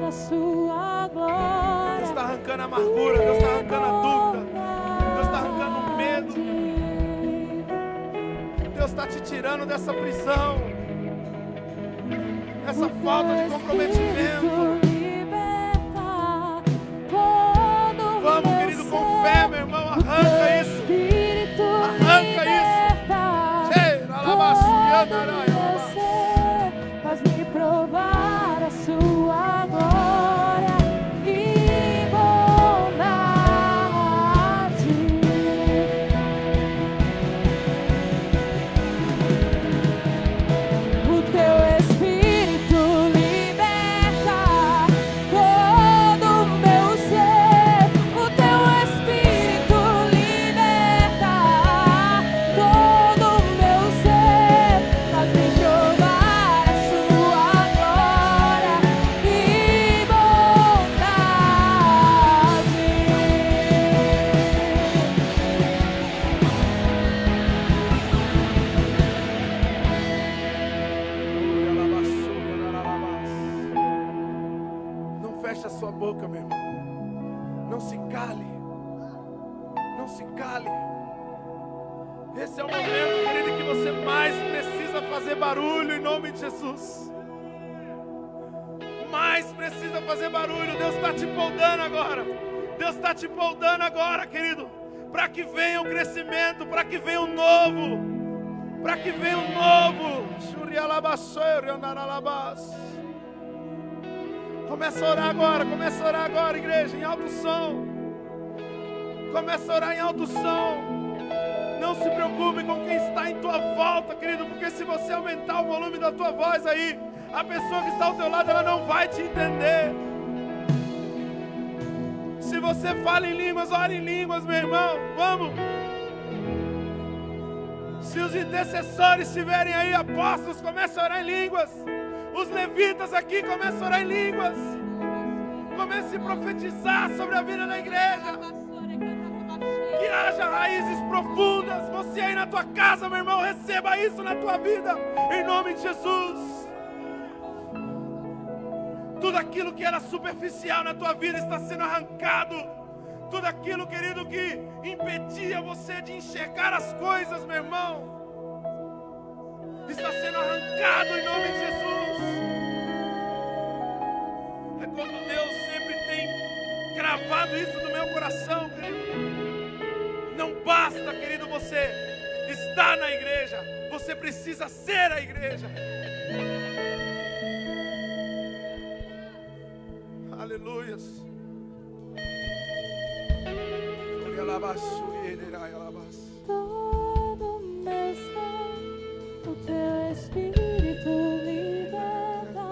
[1.98, 4.46] Deus está arrancando a amargura, Deus está arrancando a dúvida,
[5.14, 6.34] Deus está arrancando o medo,
[8.76, 10.58] Deus está te tirando dessa prisão,
[12.66, 14.79] dessa falta de comprometimento.
[93.50, 94.70] Poldando agora, querido.
[95.12, 98.00] Para que venha o crescimento, para que venha o novo.
[98.84, 100.28] Para que venha o novo.
[104.68, 107.88] Começa a orar agora, começa a orar agora, igreja, em alto som.
[109.32, 110.78] Começa a orar em alto som.
[111.82, 115.66] Não se preocupe com quem está em tua volta, querido, porque se você aumentar o
[115.66, 117.00] volume da tua voz aí,
[117.34, 120.09] a pessoa que está ao teu lado ela não vai te entender.
[122.60, 124.98] Se você fala em línguas, ore em línguas, meu irmão.
[125.16, 125.54] Vamos.
[128.02, 131.70] Se os intercessores estiverem aí, apóstolos, comece a orar em línguas.
[132.36, 134.58] Os levitas aqui começam a orar em línguas.
[135.78, 138.38] Comece a profetizar sobre a vida da igreja.
[139.98, 141.88] Que haja raízes profundas.
[141.92, 144.98] Você aí na tua casa, meu irmão, receba isso na tua vida.
[145.32, 146.59] Em nome de Jesus.
[149.22, 152.56] Tudo aquilo que era superficial na tua vida está sendo arrancado.
[153.30, 158.20] Tudo aquilo, querido, que impedia você de enxergar as coisas, meu irmão,
[159.88, 162.20] está sendo arrancado em nome de Jesus.
[164.82, 170.36] É como Deus sempre tem cravado isso no meu coração, querido.
[170.36, 171.90] Não basta, querido, você
[172.50, 175.68] estar na igreja, você precisa ser a igreja.
[180.50, 181.22] Aleluias.
[186.48, 191.10] Todo meu ser, o teu espírito
[191.46, 192.66] liberta.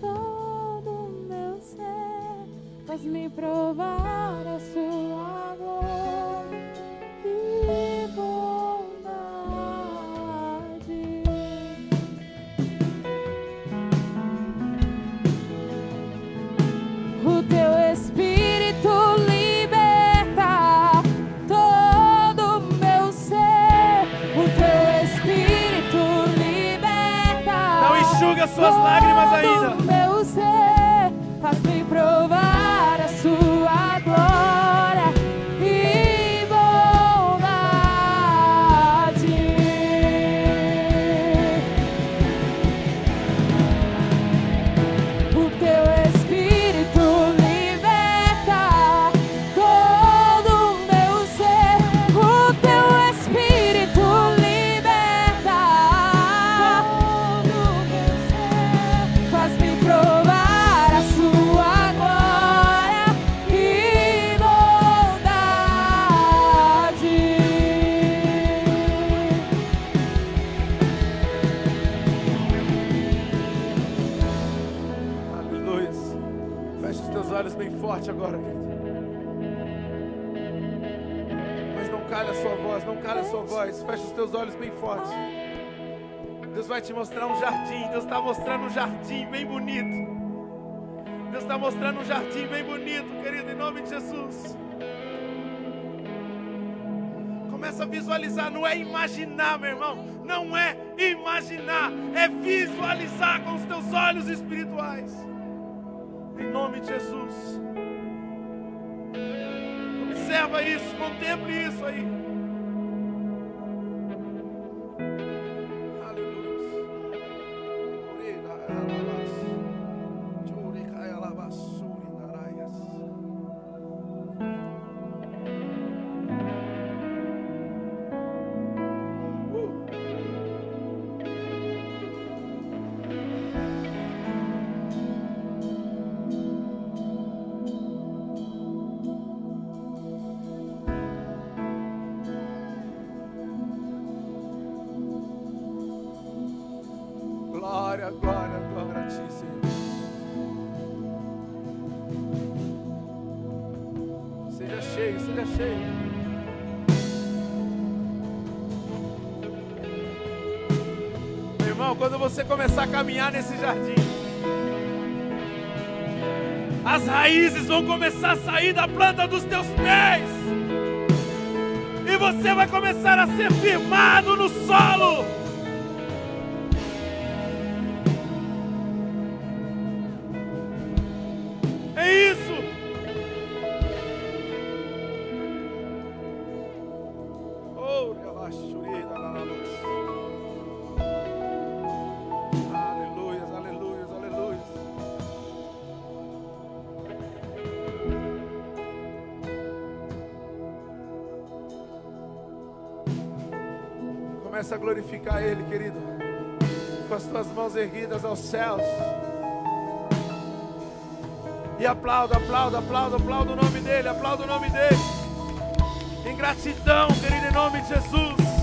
[0.00, 0.92] Todo
[1.28, 6.23] meu ser, faz-me provar a sua glória
[82.04, 83.82] cale a sua voz, não cale a sua voz.
[83.82, 85.10] Feche os teus olhos bem forte.
[86.54, 87.88] Deus vai te mostrar um jardim.
[87.90, 90.14] Deus está mostrando um jardim bem bonito.
[91.30, 94.56] Deus está mostrando um jardim bem bonito, querido, em nome de Jesus.
[97.50, 99.96] Começa a visualizar, não é imaginar, meu irmão.
[100.24, 105.12] Não é imaginar, é visualizar com os teus olhos espirituais.
[106.38, 107.63] Em nome de Jesus.
[110.34, 112.23] Observa isso, contemple isso aí.
[163.24, 163.94] Caminhar nesse jardim,
[166.84, 170.28] as raízes vão começar a sair da planta dos teus pés,
[172.06, 175.43] e você vai começar a ser firmado no solo.
[204.84, 205.98] Glorificar Ele, querido,
[207.08, 208.82] com as tuas mãos erguidas aos céus.
[211.78, 215.00] E aplauda, aplauda, aplauda, aplauda o nome dEle, aplauda o nome dEle.
[216.26, 218.53] Em gratidão, querido, em nome de Jesus.